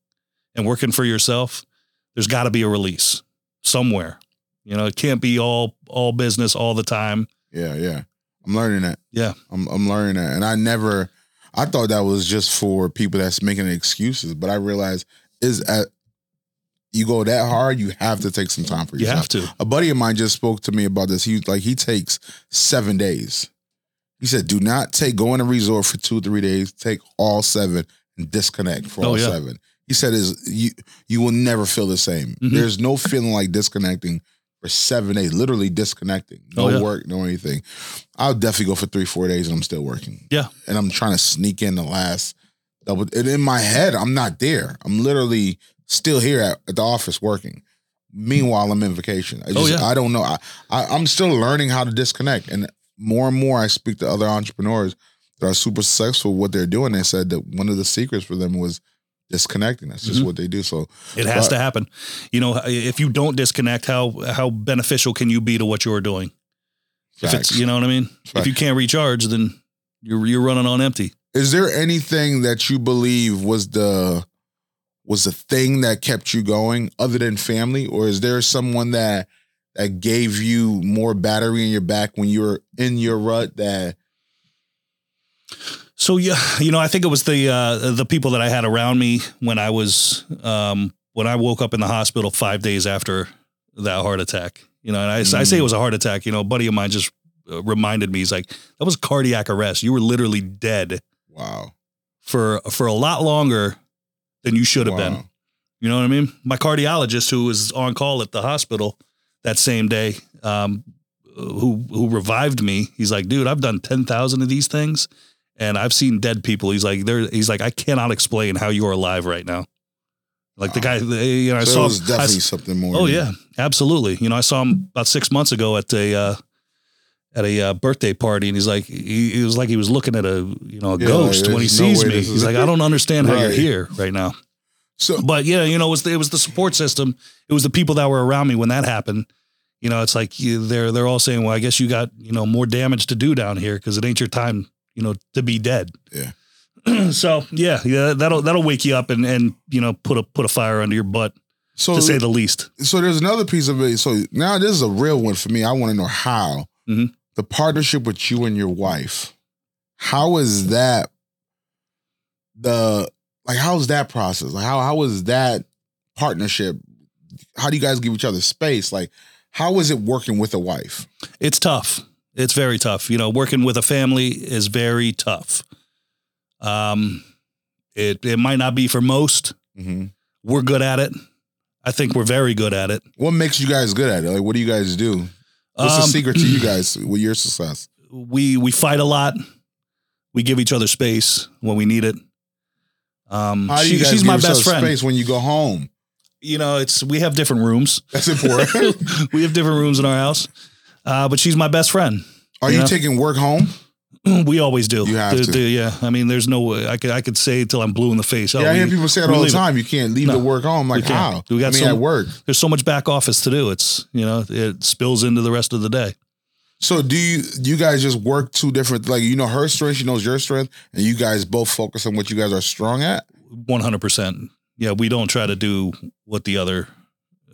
[0.54, 1.64] and working for yourself.
[2.14, 3.22] There's got to be a release
[3.64, 4.20] somewhere.
[4.64, 7.26] You know, it can't be all all business all the time.
[7.52, 8.02] Yeah, yeah.
[8.46, 8.98] I'm learning that.
[9.10, 9.32] Yeah.
[9.50, 10.32] I'm I'm learning that.
[10.34, 11.10] And I never
[11.54, 15.06] I thought that was just for people that's making excuses, but I realized
[15.40, 15.88] is at
[16.92, 19.32] you go that hard, you have to take some time for yourself.
[19.32, 19.54] You have to.
[19.60, 21.22] A buddy of mine just spoke to me about this.
[21.24, 22.18] He like he takes
[22.50, 23.48] seven days.
[24.18, 26.72] He said, "Do not take go in a resort for two three days.
[26.72, 27.86] Take all seven
[28.18, 29.28] and disconnect for Oh, all yeah.
[29.30, 29.58] seven.
[29.86, 30.70] He said, "Is you
[31.08, 32.34] you will never feel the same.
[32.42, 32.52] Mhm.
[32.52, 34.20] There's no feeling like disconnecting
[34.60, 35.32] for seven days.
[35.32, 36.40] Literally disconnecting.
[36.56, 36.80] No Oh, yeah.
[36.82, 37.62] work, no anything.
[38.16, 40.26] I'll definitely go for three four days and I'm still working.
[40.30, 40.48] Yeah.
[40.66, 42.34] and I'm trying to sneak in the last
[42.84, 43.02] double.
[43.14, 44.76] And in my head, I'm not there.
[44.84, 47.62] I'm literally still here at, at the office working.
[48.12, 49.42] Meanwhile, I'm in vacation.
[49.46, 49.84] I Oh, yeah.
[49.84, 50.22] I don't know.
[50.22, 50.36] I,
[50.70, 52.68] I I'm still learning how to disconnect, and
[52.98, 54.96] more and more I speak to other entrepreneurs
[55.38, 56.92] that are super successful with what they're doing.
[56.92, 58.80] They said that one of the secrets for them was
[59.30, 59.88] disconnecting.
[59.90, 60.24] That's just Mhm.
[60.24, 60.62] what they do.
[60.64, 61.86] So It has But- to happen.
[62.32, 66.00] You know, if you don't disconnect, how how beneficial can you be to what you're
[66.00, 66.32] doing?
[67.22, 68.08] If it's you know what I mean.
[68.34, 69.54] If you can't recharge, then
[70.02, 71.12] you're you're running on empty.
[71.34, 74.24] Is there anything that you believe was the
[75.04, 79.28] was the thing that kept you going other than family or is there someone that
[79.74, 83.96] that gave you more battery in your back when you were in your rut that
[85.96, 88.64] So yeah, you know, I think it was the uh, the people that I had
[88.64, 92.86] around me when I was um, when I woke up in the hospital five days
[92.86, 93.28] after
[93.76, 94.62] that heart attack.
[94.82, 96.24] You know, and I, I say it was a heart attack.
[96.24, 97.12] You know, a buddy of mine just
[97.50, 98.20] uh, reminded me.
[98.20, 99.82] He's like, "That was cardiac arrest.
[99.82, 101.00] You were literally dead
[101.30, 101.74] wow
[102.20, 103.76] for for a lot longer
[104.44, 105.24] than you should have been."
[105.80, 106.32] You know what I mean?
[106.44, 108.98] My cardiologist, who was on call at the hospital
[109.44, 110.84] that same day, um,
[111.34, 115.08] who who revived me, he's like, dude, I've done ten thousand of these things,
[115.56, 116.70] and I've seen dead people.
[116.70, 117.20] He's like, there.
[117.20, 119.64] He's like, I cannot explain how you're alive right now.
[120.58, 121.80] Like the guy, you know, I saw.
[121.80, 124.16] it was I- definitely something more oh yeah, absolutely.
[124.16, 126.34] You know, I saw him about six months ago at a uh,
[127.34, 130.24] at a uh, birthday party, and he's like, he, was like he was looking at
[130.24, 132.14] a you know a Yeah, ghost when he no sees me.
[132.14, 134.32] He's like, I don't understand how you're here right now
[135.00, 137.16] so but yeah, you know, it was the, it was the support system.
[137.48, 139.24] It was the people that were around me when that happened.
[139.80, 142.32] You know, it's like you, they're they're all saying, "Well, I guess you got you
[142.32, 145.42] know more damage to do down here because it ain't your time, you know, to
[145.42, 146.32] be dead." Yeah.
[147.12, 150.44] so yeah, yeah, that'll that'll wake you up and and you know put a put
[150.44, 151.32] a fire under your butt
[151.76, 152.68] so to say the least.
[152.84, 155.64] so there's another piece of it so now this is a real one for me
[155.64, 157.12] i want to know how Mhm.
[157.36, 159.32] The partnership with you and your wife
[159.96, 161.10] how is that
[162.58, 163.08] the
[163.46, 165.64] like how's that process like how how is that
[166.16, 166.76] partnership
[167.56, 169.10] how do you guys give each other space like
[169.50, 171.06] how is it working with a wife
[171.40, 172.00] It's tough.
[172.34, 173.10] It's very tough.
[173.10, 175.62] You know, working with a family is very tough.
[176.60, 177.24] Um,
[177.96, 179.54] it it might not be for most.
[179.76, 180.06] mm-hmm.
[180.44, 181.12] We're good at it.
[181.84, 183.02] I think we're very good at it.
[183.16, 185.26] what makes you guys good at it like what do you guys do
[185.80, 189.34] what's the Um, secret to you guys with your success we we fight a lot.
[190.34, 192.16] We give each other space when we need it.
[193.28, 194.84] Um, how do she- you guys she's give my best friend.
[194.84, 195.88] space when you go home
[196.40, 198.02] You know, it's we have different rooms.
[198.12, 198.96] that's important
[199.32, 200.48] we have different rooms in our house,
[201.04, 202.24] uh, but she's my best friend.
[202.62, 202.86] are you Yeah.
[202.86, 203.68] taking work home
[204.46, 205.04] We always do.
[205.08, 205.50] You have The- to.
[205.50, 208.10] the- yeah, I mean, there's no way I could I could say till I'm blue
[208.10, 208.54] in the face.
[208.54, 209.52] Oh, yeah, I hear we- people say it all the leave it.
[209.52, 209.76] time.
[209.78, 210.82] You can't leave No, the work home.
[210.82, 211.42] I'm like, how?
[211.48, 212.26] We got I mean, some- at work.
[212.44, 213.70] There's so much back office to do.
[213.70, 216.14] It's you know it spills into the rest of the day.
[216.82, 219.96] So do you do you guys just work two different like you know her strength,
[219.98, 223.02] she knows your strength, and you guys both focus on what you guys are strong
[223.02, 223.24] at?
[223.66, 224.50] One hundred percent.
[224.78, 225.92] Yeah, we don't try to do
[226.24, 226.88] what the other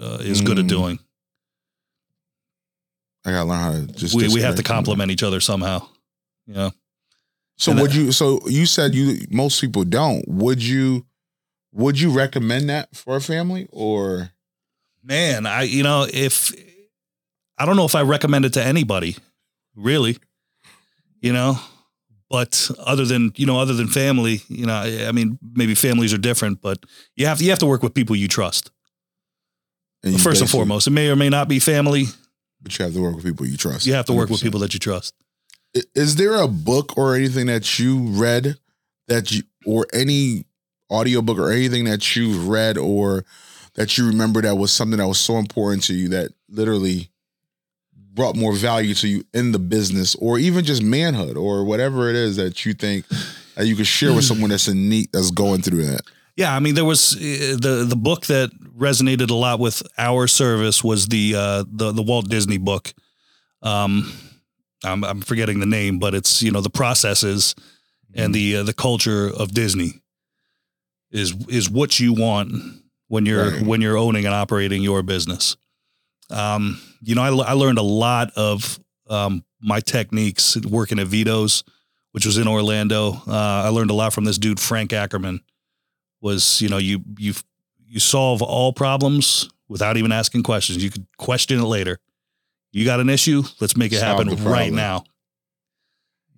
[0.01, 0.69] uh, is good at Mm.
[0.69, 0.99] doing.
[3.25, 5.89] I gotta learn how to just We we have to complement each other somehow.
[6.47, 6.71] You know.
[7.59, 10.27] So and would you so you said you most people don't.
[10.29, 11.07] Would you
[11.73, 14.31] would you recommend that for a family or
[15.07, 16.53] Man, I you know if
[17.57, 19.17] I don't know if I recommend it to anybody,
[19.77, 20.19] really.
[21.21, 21.59] You know,
[22.29, 26.13] but other than you know, other than family, you know, I, I mean, maybe families
[26.13, 26.85] are different, but
[27.15, 28.73] you have to you have to work with people you trust
[30.03, 30.89] and you first and foremost.
[30.89, 32.07] It may or may not be family.
[32.61, 33.87] But you have to work with people you trust.
[33.87, 34.43] You have to work with 100%.
[34.43, 35.15] people that you trust.
[35.95, 38.57] Is there a book or anything that you read
[39.09, 40.45] that you or any
[40.91, 43.25] audiobook or anything that you've read or
[43.75, 47.11] that you remember that was something that was so important to you that literally
[48.15, 52.17] brought more value to you in the business or even just manhood or whatever it
[52.17, 53.05] is that you think
[53.55, 56.01] that you could share with someone that's in need that's going through that.
[56.37, 60.27] Yeah, I mean, there was uh, the the book that resonated a lot with our
[60.27, 62.93] service was the uh, the the Walt Disney book.
[63.63, 64.13] Um,
[64.85, 67.55] I'm, I'm forgetting the name, but it's you know the processes
[68.15, 70.03] and the uh, the culture of Disney
[71.11, 72.53] is is what you want
[73.09, 73.63] when you're Right.
[73.67, 75.57] when you're owning and operating your business.
[76.31, 81.63] Um, you know, I, I learned a lot of um, my techniques working at Vito's,
[82.13, 83.13] which was in Orlando.
[83.27, 85.41] Uh, I learned a lot from this dude Frank Ackerman.
[86.21, 87.35] Was you know you you
[87.87, 90.83] you solve all problems without even asking questions.
[90.83, 91.99] You could question it later.
[92.73, 93.43] You got an issue?
[93.61, 95.05] Let's make it Solve happen right now,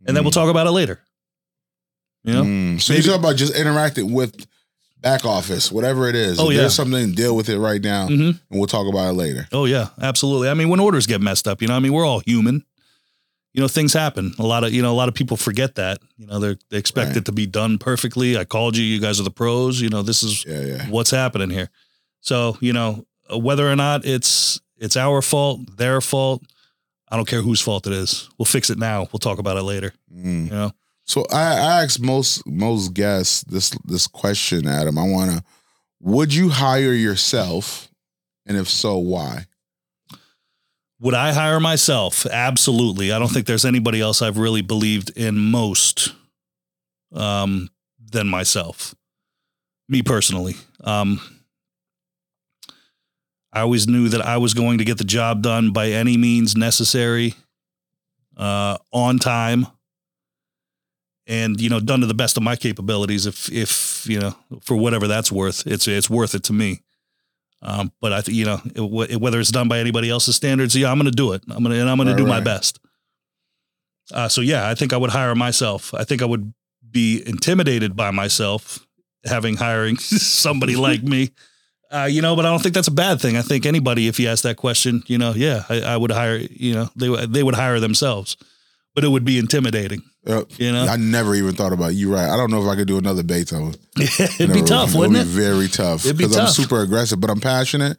[0.06, 1.00] and then we'll talk about it later.
[2.24, 2.80] You know, Mm.
[2.80, 4.46] So Maybe- you talk about just interacting with
[5.00, 6.38] back office, whatever it is.
[6.38, 6.60] Oh, If yeah.
[6.62, 8.28] There's something, deal with it right now, Mhm.
[8.50, 9.48] and we'll talk about it later.
[9.52, 10.48] Oh yeah, absolutely.
[10.48, 12.64] I mean, when orders get messed up, you know, I mean, we're all human.
[13.54, 14.34] You know, things happen.
[14.38, 15.98] A lot of you know, a lot of people forget that.
[16.16, 17.16] You know, they're they expect Right.
[17.18, 18.36] it to be done perfectly.
[18.36, 18.84] I called you.
[18.84, 19.80] You guys are the pros.
[19.80, 20.86] You know, this is Yeah, yeah.
[20.88, 21.70] what's happening here.
[22.20, 26.42] So you know, whether or not it's it's our fault, their fault,
[27.10, 28.28] I don't care whose fault it is.
[28.38, 29.08] We'll fix it now.
[29.12, 29.92] We'll talk about it later.
[30.14, 30.44] Mm.
[30.46, 30.72] You know.
[31.04, 34.98] So I, I ask most most guests this this question, Adam.
[34.98, 35.44] I want to.
[36.00, 37.88] Would you hire yourself,
[38.46, 39.46] and if so, why?
[41.00, 42.26] Would I hire myself?
[42.26, 43.12] Absolutely.
[43.12, 46.12] I don't think there's anybody else I've really believed in most
[47.14, 47.70] um,
[48.10, 48.94] than myself.
[49.88, 50.56] Me personally.
[50.82, 51.20] Um,
[53.52, 56.56] I always knew that I was going to get the job done by any means
[56.56, 57.34] necessary,
[58.36, 59.66] uh, on time,
[61.26, 63.26] and you know, done to the best of my capabilities.
[63.26, 66.82] If if you know, for whatever that's worth, it's it's worth it to me.
[67.60, 68.60] Um, but I, th- you know,
[69.08, 71.42] it, whether it's done by anybody else's standards, yeah, I'm going to do it.
[71.50, 72.78] I'm going to, and I'm going to do my best.
[74.12, 75.92] Uh, so yeah, I think I would hire myself.
[75.92, 76.52] I think I would
[76.90, 78.86] be intimidated by myself
[79.24, 81.30] having hiring somebody like me.
[81.90, 83.36] Uh, you know, but I don't think that's a bad thing.
[83.36, 86.36] I think anybody, if you ask that question, you know, yeah, I, I would hire.
[86.36, 88.36] You know, they would- they would hire themselves,
[88.94, 90.02] but it would be intimidating.
[90.26, 91.94] Uh, You know, I never even thought about it.
[91.94, 92.12] you.
[92.12, 92.28] Right?
[92.28, 93.74] I don't know if I could do another Beethoven.
[93.98, 95.46] it'd be tough, it would wouldn't be it?
[95.46, 96.32] very tough It'd be tough.
[96.32, 97.96] because I'm super aggressive, but I'm passionate.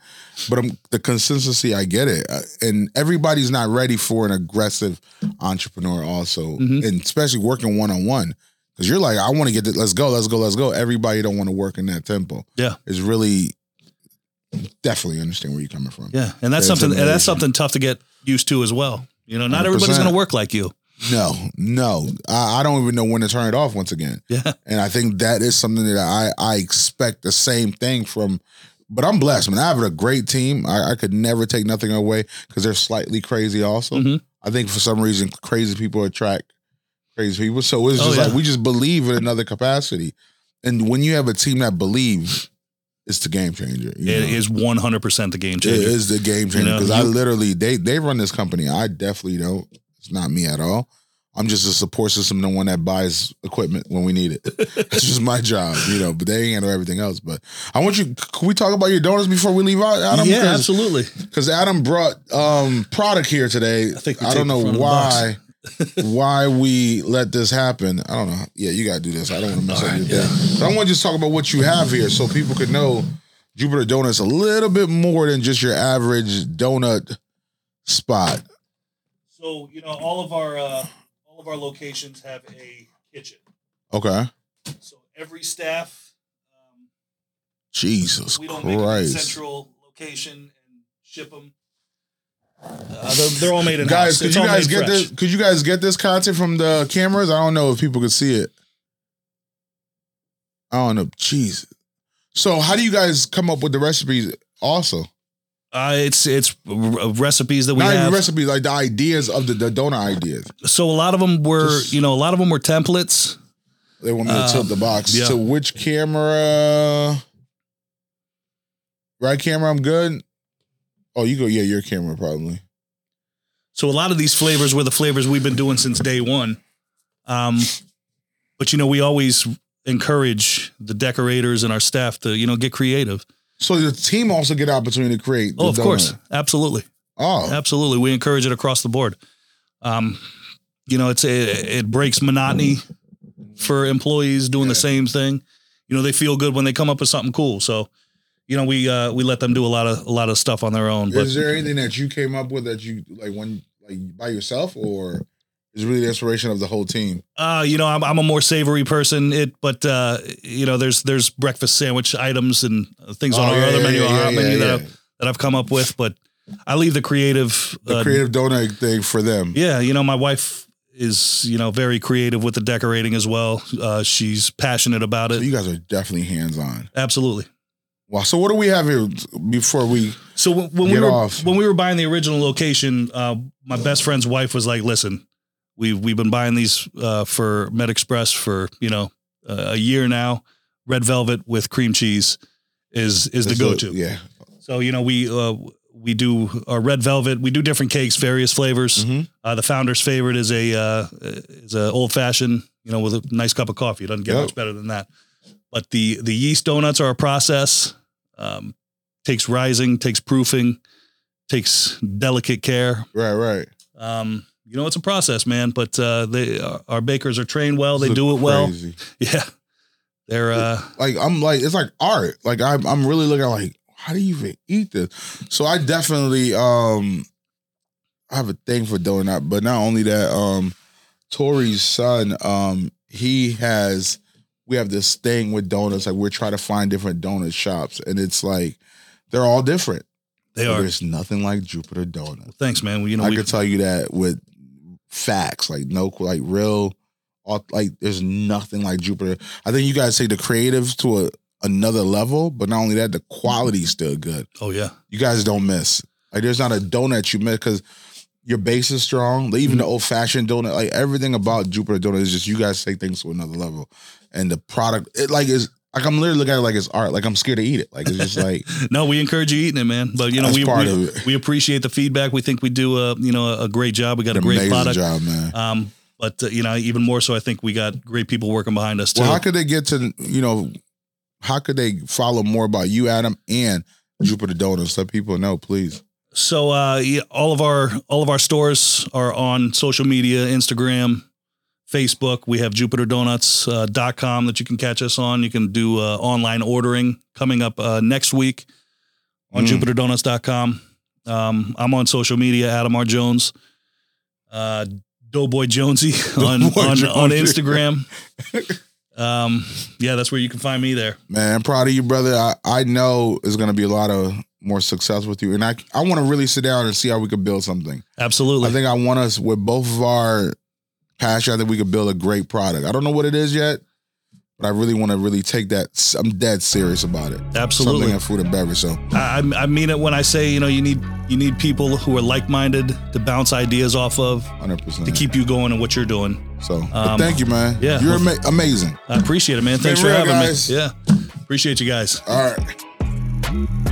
[0.48, 1.74] But I'm the consistency.
[1.74, 5.02] I get it, Uh, and everybody's not ready for an aggressive
[5.40, 6.04] entrepreneur.
[6.04, 6.86] Also, Mhm.
[6.88, 8.36] and especially working one on one,
[8.76, 9.76] because you're like, I want to get this.
[9.76, 10.10] Let's go.
[10.10, 10.38] Let's go.
[10.38, 10.70] Let's go.
[10.72, 12.46] Everybody don't want to work in that tempo.
[12.56, 12.76] Yeah.
[12.86, 13.52] it's really
[14.84, 16.10] definitely understand where you're coming from.
[16.14, 16.89] Yeah, and that's something.
[16.91, 19.08] And that's something tough to get used to as well.
[19.26, 20.00] You know, not everybody's 100%.
[20.02, 20.72] going to work like you.
[21.12, 24.22] No, no, I, I don't even know when to turn it off once again.
[24.28, 28.41] Yeah, And I think that is something that I I expect the same thing from.
[28.89, 29.60] But I'm blessed, man.
[29.60, 30.66] I have a great team.
[30.66, 33.62] I, I could never take nothing away because they're slightly crazy.
[33.64, 34.20] Also, Mhm.
[34.43, 36.52] I think for some reason crazy people attract
[37.16, 37.62] crazy people.
[37.62, 38.26] So it's Oh, just yeah.
[38.26, 40.16] like we just believe in another capacity.
[40.64, 42.50] And when you have a team that believes,
[43.10, 43.91] it's the game changer.
[43.97, 44.28] you it know?
[44.28, 45.82] is one hundred percent the game changer.
[45.82, 48.70] It is the game changer know, because I literally they they run this company.
[48.70, 49.68] I definitely don't.
[49.97, 50.88] It's not me at all.
[51.36, 54.41] I'm just a support system, the one that buys equipment when we need it.
[54.91, 56.14] It's just my job, you know.
[56.14, 57.20] But they handle everything else.
[57.20, 57.41] But
[57.74, 58.16] I want you.
[58.16, 60.28] Can we talk about your donuts before we leave out, Adam?
[60.28, 61.03] yeah, absolutely.
[61.22, 63.91] Because Adam brought um product here today.
[63.91, 65.38] I think I don't know front of why.
[66.03, 67.99] why we let this happen?
[68.01, 68.43] I don't know.
[68.55, 69.32] Yeah, you gotta do this.
[69.32, 70.28] I don't want to mess up your day.
[70.60, 73.03] But I want to just talk about what you have here, so people could know
[73.55, 77.18] Jupiter Donuts a little bit more than just your average donut
[77.86, 78.41] spot.
[79.30, 80.86] So you know, all of our uh,
[81.28, 83.39] all of our locations have a kitchen.
[83.93, 84.26] Okay.
[84.80, 86.14] So every staff,
[86.53, 86.88] um,
[87.72, 89.28] Jesus we don't make them in Christ.
[89.30, 91.53] central location and ship them.
[92.62, 94.18] Uh, they're, they're all made in Guys, house.
[94.20, 94.89] could It's you guys get fresh.
[94.89, 95.12] this?
[95.12, 97.30] Could you guys get this content from the cameras?
[97.30, 98.49] I don't know if people could see it.
[100.72, 101.05] I don't know.
[101.18, 101.66] Jeez.
[102.34, 104.36] So how do you guys come up with the recipes?
[104.62, 105.03] Also,
[105.72, 106.55] Uh, it's it's
[107.20, 108.14] recipes that we not have.
[108.14, 110.45] recipes, like the ideas of the, the donut ideas.
[110.66, 113.38] so a lot of them were, Just- you know, a lot of them were templates.
[114.01, 115.16] They want me to tilt the box.
[115.16, 115.26] yeah.
[115.28, 117.16] To which camera?
[119.22, 120.24] Right camera, I'm good.
[121.16, 121.45] Oh, you go.
[121.45, 122.60] Yeah, your camera probably.
[123.74, 126.57] So a lot of these flavors were the flavors we've been doing since day one.
[127.28, 127.60] Um,
[128.57, 129.47] but you know, we always
[129.86, 133.26] encourage the decorators and our staff to, you know, get creative.
[133.57, 135.53] So the team also get opportunity to create.
[135.57, 135.84] Oh, of donut.
[135.84, 136.14] course.
[136.32, 136.84] Absolutely.
[137.18, 137.97] Oh, Absolutely.
[137.97, 139.16] We encourage it across the board.
[139.82, 140.18] Um,
[140.88, 142.78] you know, it's it, it breaks monotony
[143.57, 144.70] for employees doing Yeah.
[144.70, 145.43] the same thing.
[145.88, 147.60] You know, they feel good when they come up with something cool.
[147.60, 147.89] So,
[148.50, 150.64] you know, we uh we let them do a lot of a lot of stuff
[150.64, 151.12] on their own.
[151.12, 154.30] But is there anything that you came up with that you like when like by
[154.30, 155.22] yourself, or
[155.76, 157.22] is it really the inspiration of the whole team?
[157.38, 159.32] Uh, you know, I'm I'm a more savory person.
[159.32, 163.60] It, but uh, you know, there's there's breakfast sandwich items and things on Oh, our
[163.60, 165.95] yeah, other yeah, menu, yeah, yeah, menu that I've, that I've come up with.
[165.95, 166.16] But
[166.66, 167.78] I leave the creative.
[167.84, 169.54] The uh, creative donut thing for them.
[169.56, 173.62] yeah, you know, my wife is you know very creative with the decorating as well.
[173.80, 175.43] Uh, she's passionate about So it.
[175.43, 176.89] you guys are definitely hands on.
[176.95, 177.45] Absolutely.
[178.10, 178.24] Wow.
[178.24, 179.07] So what do we have here
[179.49, 180.14] before we?
[180.36, 181.43] So when, when we were off.
[181.45, 185.28] when we were buying the original location, uh, my best friend's wife was like, "Listen,
[185.78, 189.12] we've we've been buying these uh, for Med Express for you know
[189.47, 190.43] uh, a year now.
[190.88, 192.39] Red velvet with cream cheese
[192.91, 193.91] is is the go to.
[193.91, 194.18] Yeah.
[194.60, 195.53] So you know we uh,
[195.93, 197.39] we do our red velvet.
[197.39, 199.05] We do different cakes, various flavors.
[199.05, 199.28] Mhm.
[199.43, 203.22] Uh, the founder's favorite is a uh, is a old fashioned, you know, with a
[203.32, 204.05] nice cup of coffee.
[204.05, 204.43] It doesn't get Yep.
[204.45, 205.07] much better than that.
[205.72, 207.93] But the the yeast donuts are a process.
[208.40, 208.74] Um,
[209.26, 210.80] takes rising, takes proofing,
[211.50, 213.06] takes delicate care.
[213.14, 213.34] Right.
[213.34, 213.68] Right.
[213.98, 215.72] Um, you know, it's a process, man.
[215.72, 218.00] But uh, they our bakers are trained well.
[218.00, 218.66] They do it well.
[218.68, 218.96] crazy.
[219.20, 219.44] Yeah,
[220.28, 222.38] they're uh, Like I'm like it's like art.
[222.44, 225.10] Like I'm I'm really looking like how do you even eat this?
[225.50, 227.26] So I definitely um
[228.32, 230.74] I have a thing for donut, but not only that, um,
[231.32, 234.20] Tori's son, um, he has
[234.70, 238.20] we have this thing with donuts, like we're trying to find different donut shops, and
[238.20, 238.78] it's like
[239.32, 240.04] they're all different.
[240.54, 240.82] They are.
[240.82, 242.54] There's nothing like Jupiter Donut.
[242.56, 243.02] Thanks, man.
[243.02, 244.40] Well, you know, I we, could tell you that with
[245.10, 246.94] facts, like no, like real,
[247.72, 249.38] like there's nothing like Jupiter.
[249.66, 251.30] I think you guys take the creative to a
[251.62, 254.48] another level, but not only that, the quality's still good.
[254.62, 256.02] oh yeah, You guys don't miss.
[256.32, 257.82] Like there's not a donut you miss because
[258.44, 259.48] your base is strong.
[259.56, 259.78] Even mm-hmm.
[259.80, 263.22] the old fashioned donut, like everything about Jupiter Donut is just you guys take things
[263.22, 263.90] to another level,
[264.32, 265.70] and the product, it like is.
[265.92, 267.12] Like I'm literally looking at it like it's art.
[267.14, 267.92] Like I'm scared to eat it.
[267.92, 270.12] Like it's just like no, we encourage you eating it, man.
[270.16, 272.32] But you know, we we, we appreciate the feedback.
[272.32, 274.20] We think we do a you know a great job.
[274.20, 274.96] We got a great product.
[274.96, 275.56] job, man.
[275.56, 278.76] Um, but uh, you know, even more so, I think we got great people working
[278.76, 279.22] behind us too.
[279.22, 280.72] Well, how could they get to you know?
[281.42, 283.84] How could they follow more about you, Adam, and
[284.22, 284.98] Jupiter Donuts?
[284.98, 286.04] Let people know, please.
[286.34, 291.24] So uh, yeah, all of our all of our stores are on social media, Instagram,
[291.92, 292.44] Facebook.
[292.48, 295.44] We have JupiterDonuts.com uh, dot com that you can catch us on.
[295.44, 298.66] You can do uh, online ordering coming up uh, next week
[299.52, 299.80] on Mm.
[299.80, 300.82] JupiterDonuts.com.
[301.26, 303.06] Um, I'm on social media, Adam R.
[303.06, 303.54] Jones,
[304.52, 304.86] uh,
[305.30, 308.06] Doughboy Jonesy on Doughboy on, on Instagram.
[309.18, 309.66] um,
[310.00, 311.18] yeah, that's where you can find me there.
[311.28, 312.34] Man, I'm proud of you, brother.
[312.36, 315.76] I, I know there's gonna be a lot of more success with you, and I
[315.94, 318.04] I want to really sit down and see how we could build something.
[318.18, 318.70] Absolutely.
[318.70, 320.54] I think I want us with both of our
[321.20, 321.54] passion.
[321.54, 322.86] I think we could build a great product.
[322.86, 323.80] I don't know what it is yet,
[324.58, 326.16] but I really want to really take that.
[326.18, 327.42] I'm dead serious about it.
[327.56, 328.02] Absolutely.
[328.02, 328.80] something in food and beverage.
[328.80, 331.96] So I, I mean it when I say you know you need you need people
[331.98, 334.82] who are like minded to bounce ideas off of 100.
[334.84, 336.44] percent to keep you going in what you're doing.
[336.62, 337.78] So Um, thank you, man.
[337.82, 338.00] yeah.
[338.02, 338.98] you're ama- amazing.
[339.08, 339.78] I appreciate it, man.
[339.80, 340.70] Thanks for real, having guys.
[340.70, 340.76] me.
[340.76, 340.92] Yeah,
[341.44, 342.22] appreciate you guys.
[342.28, 343.89] All right.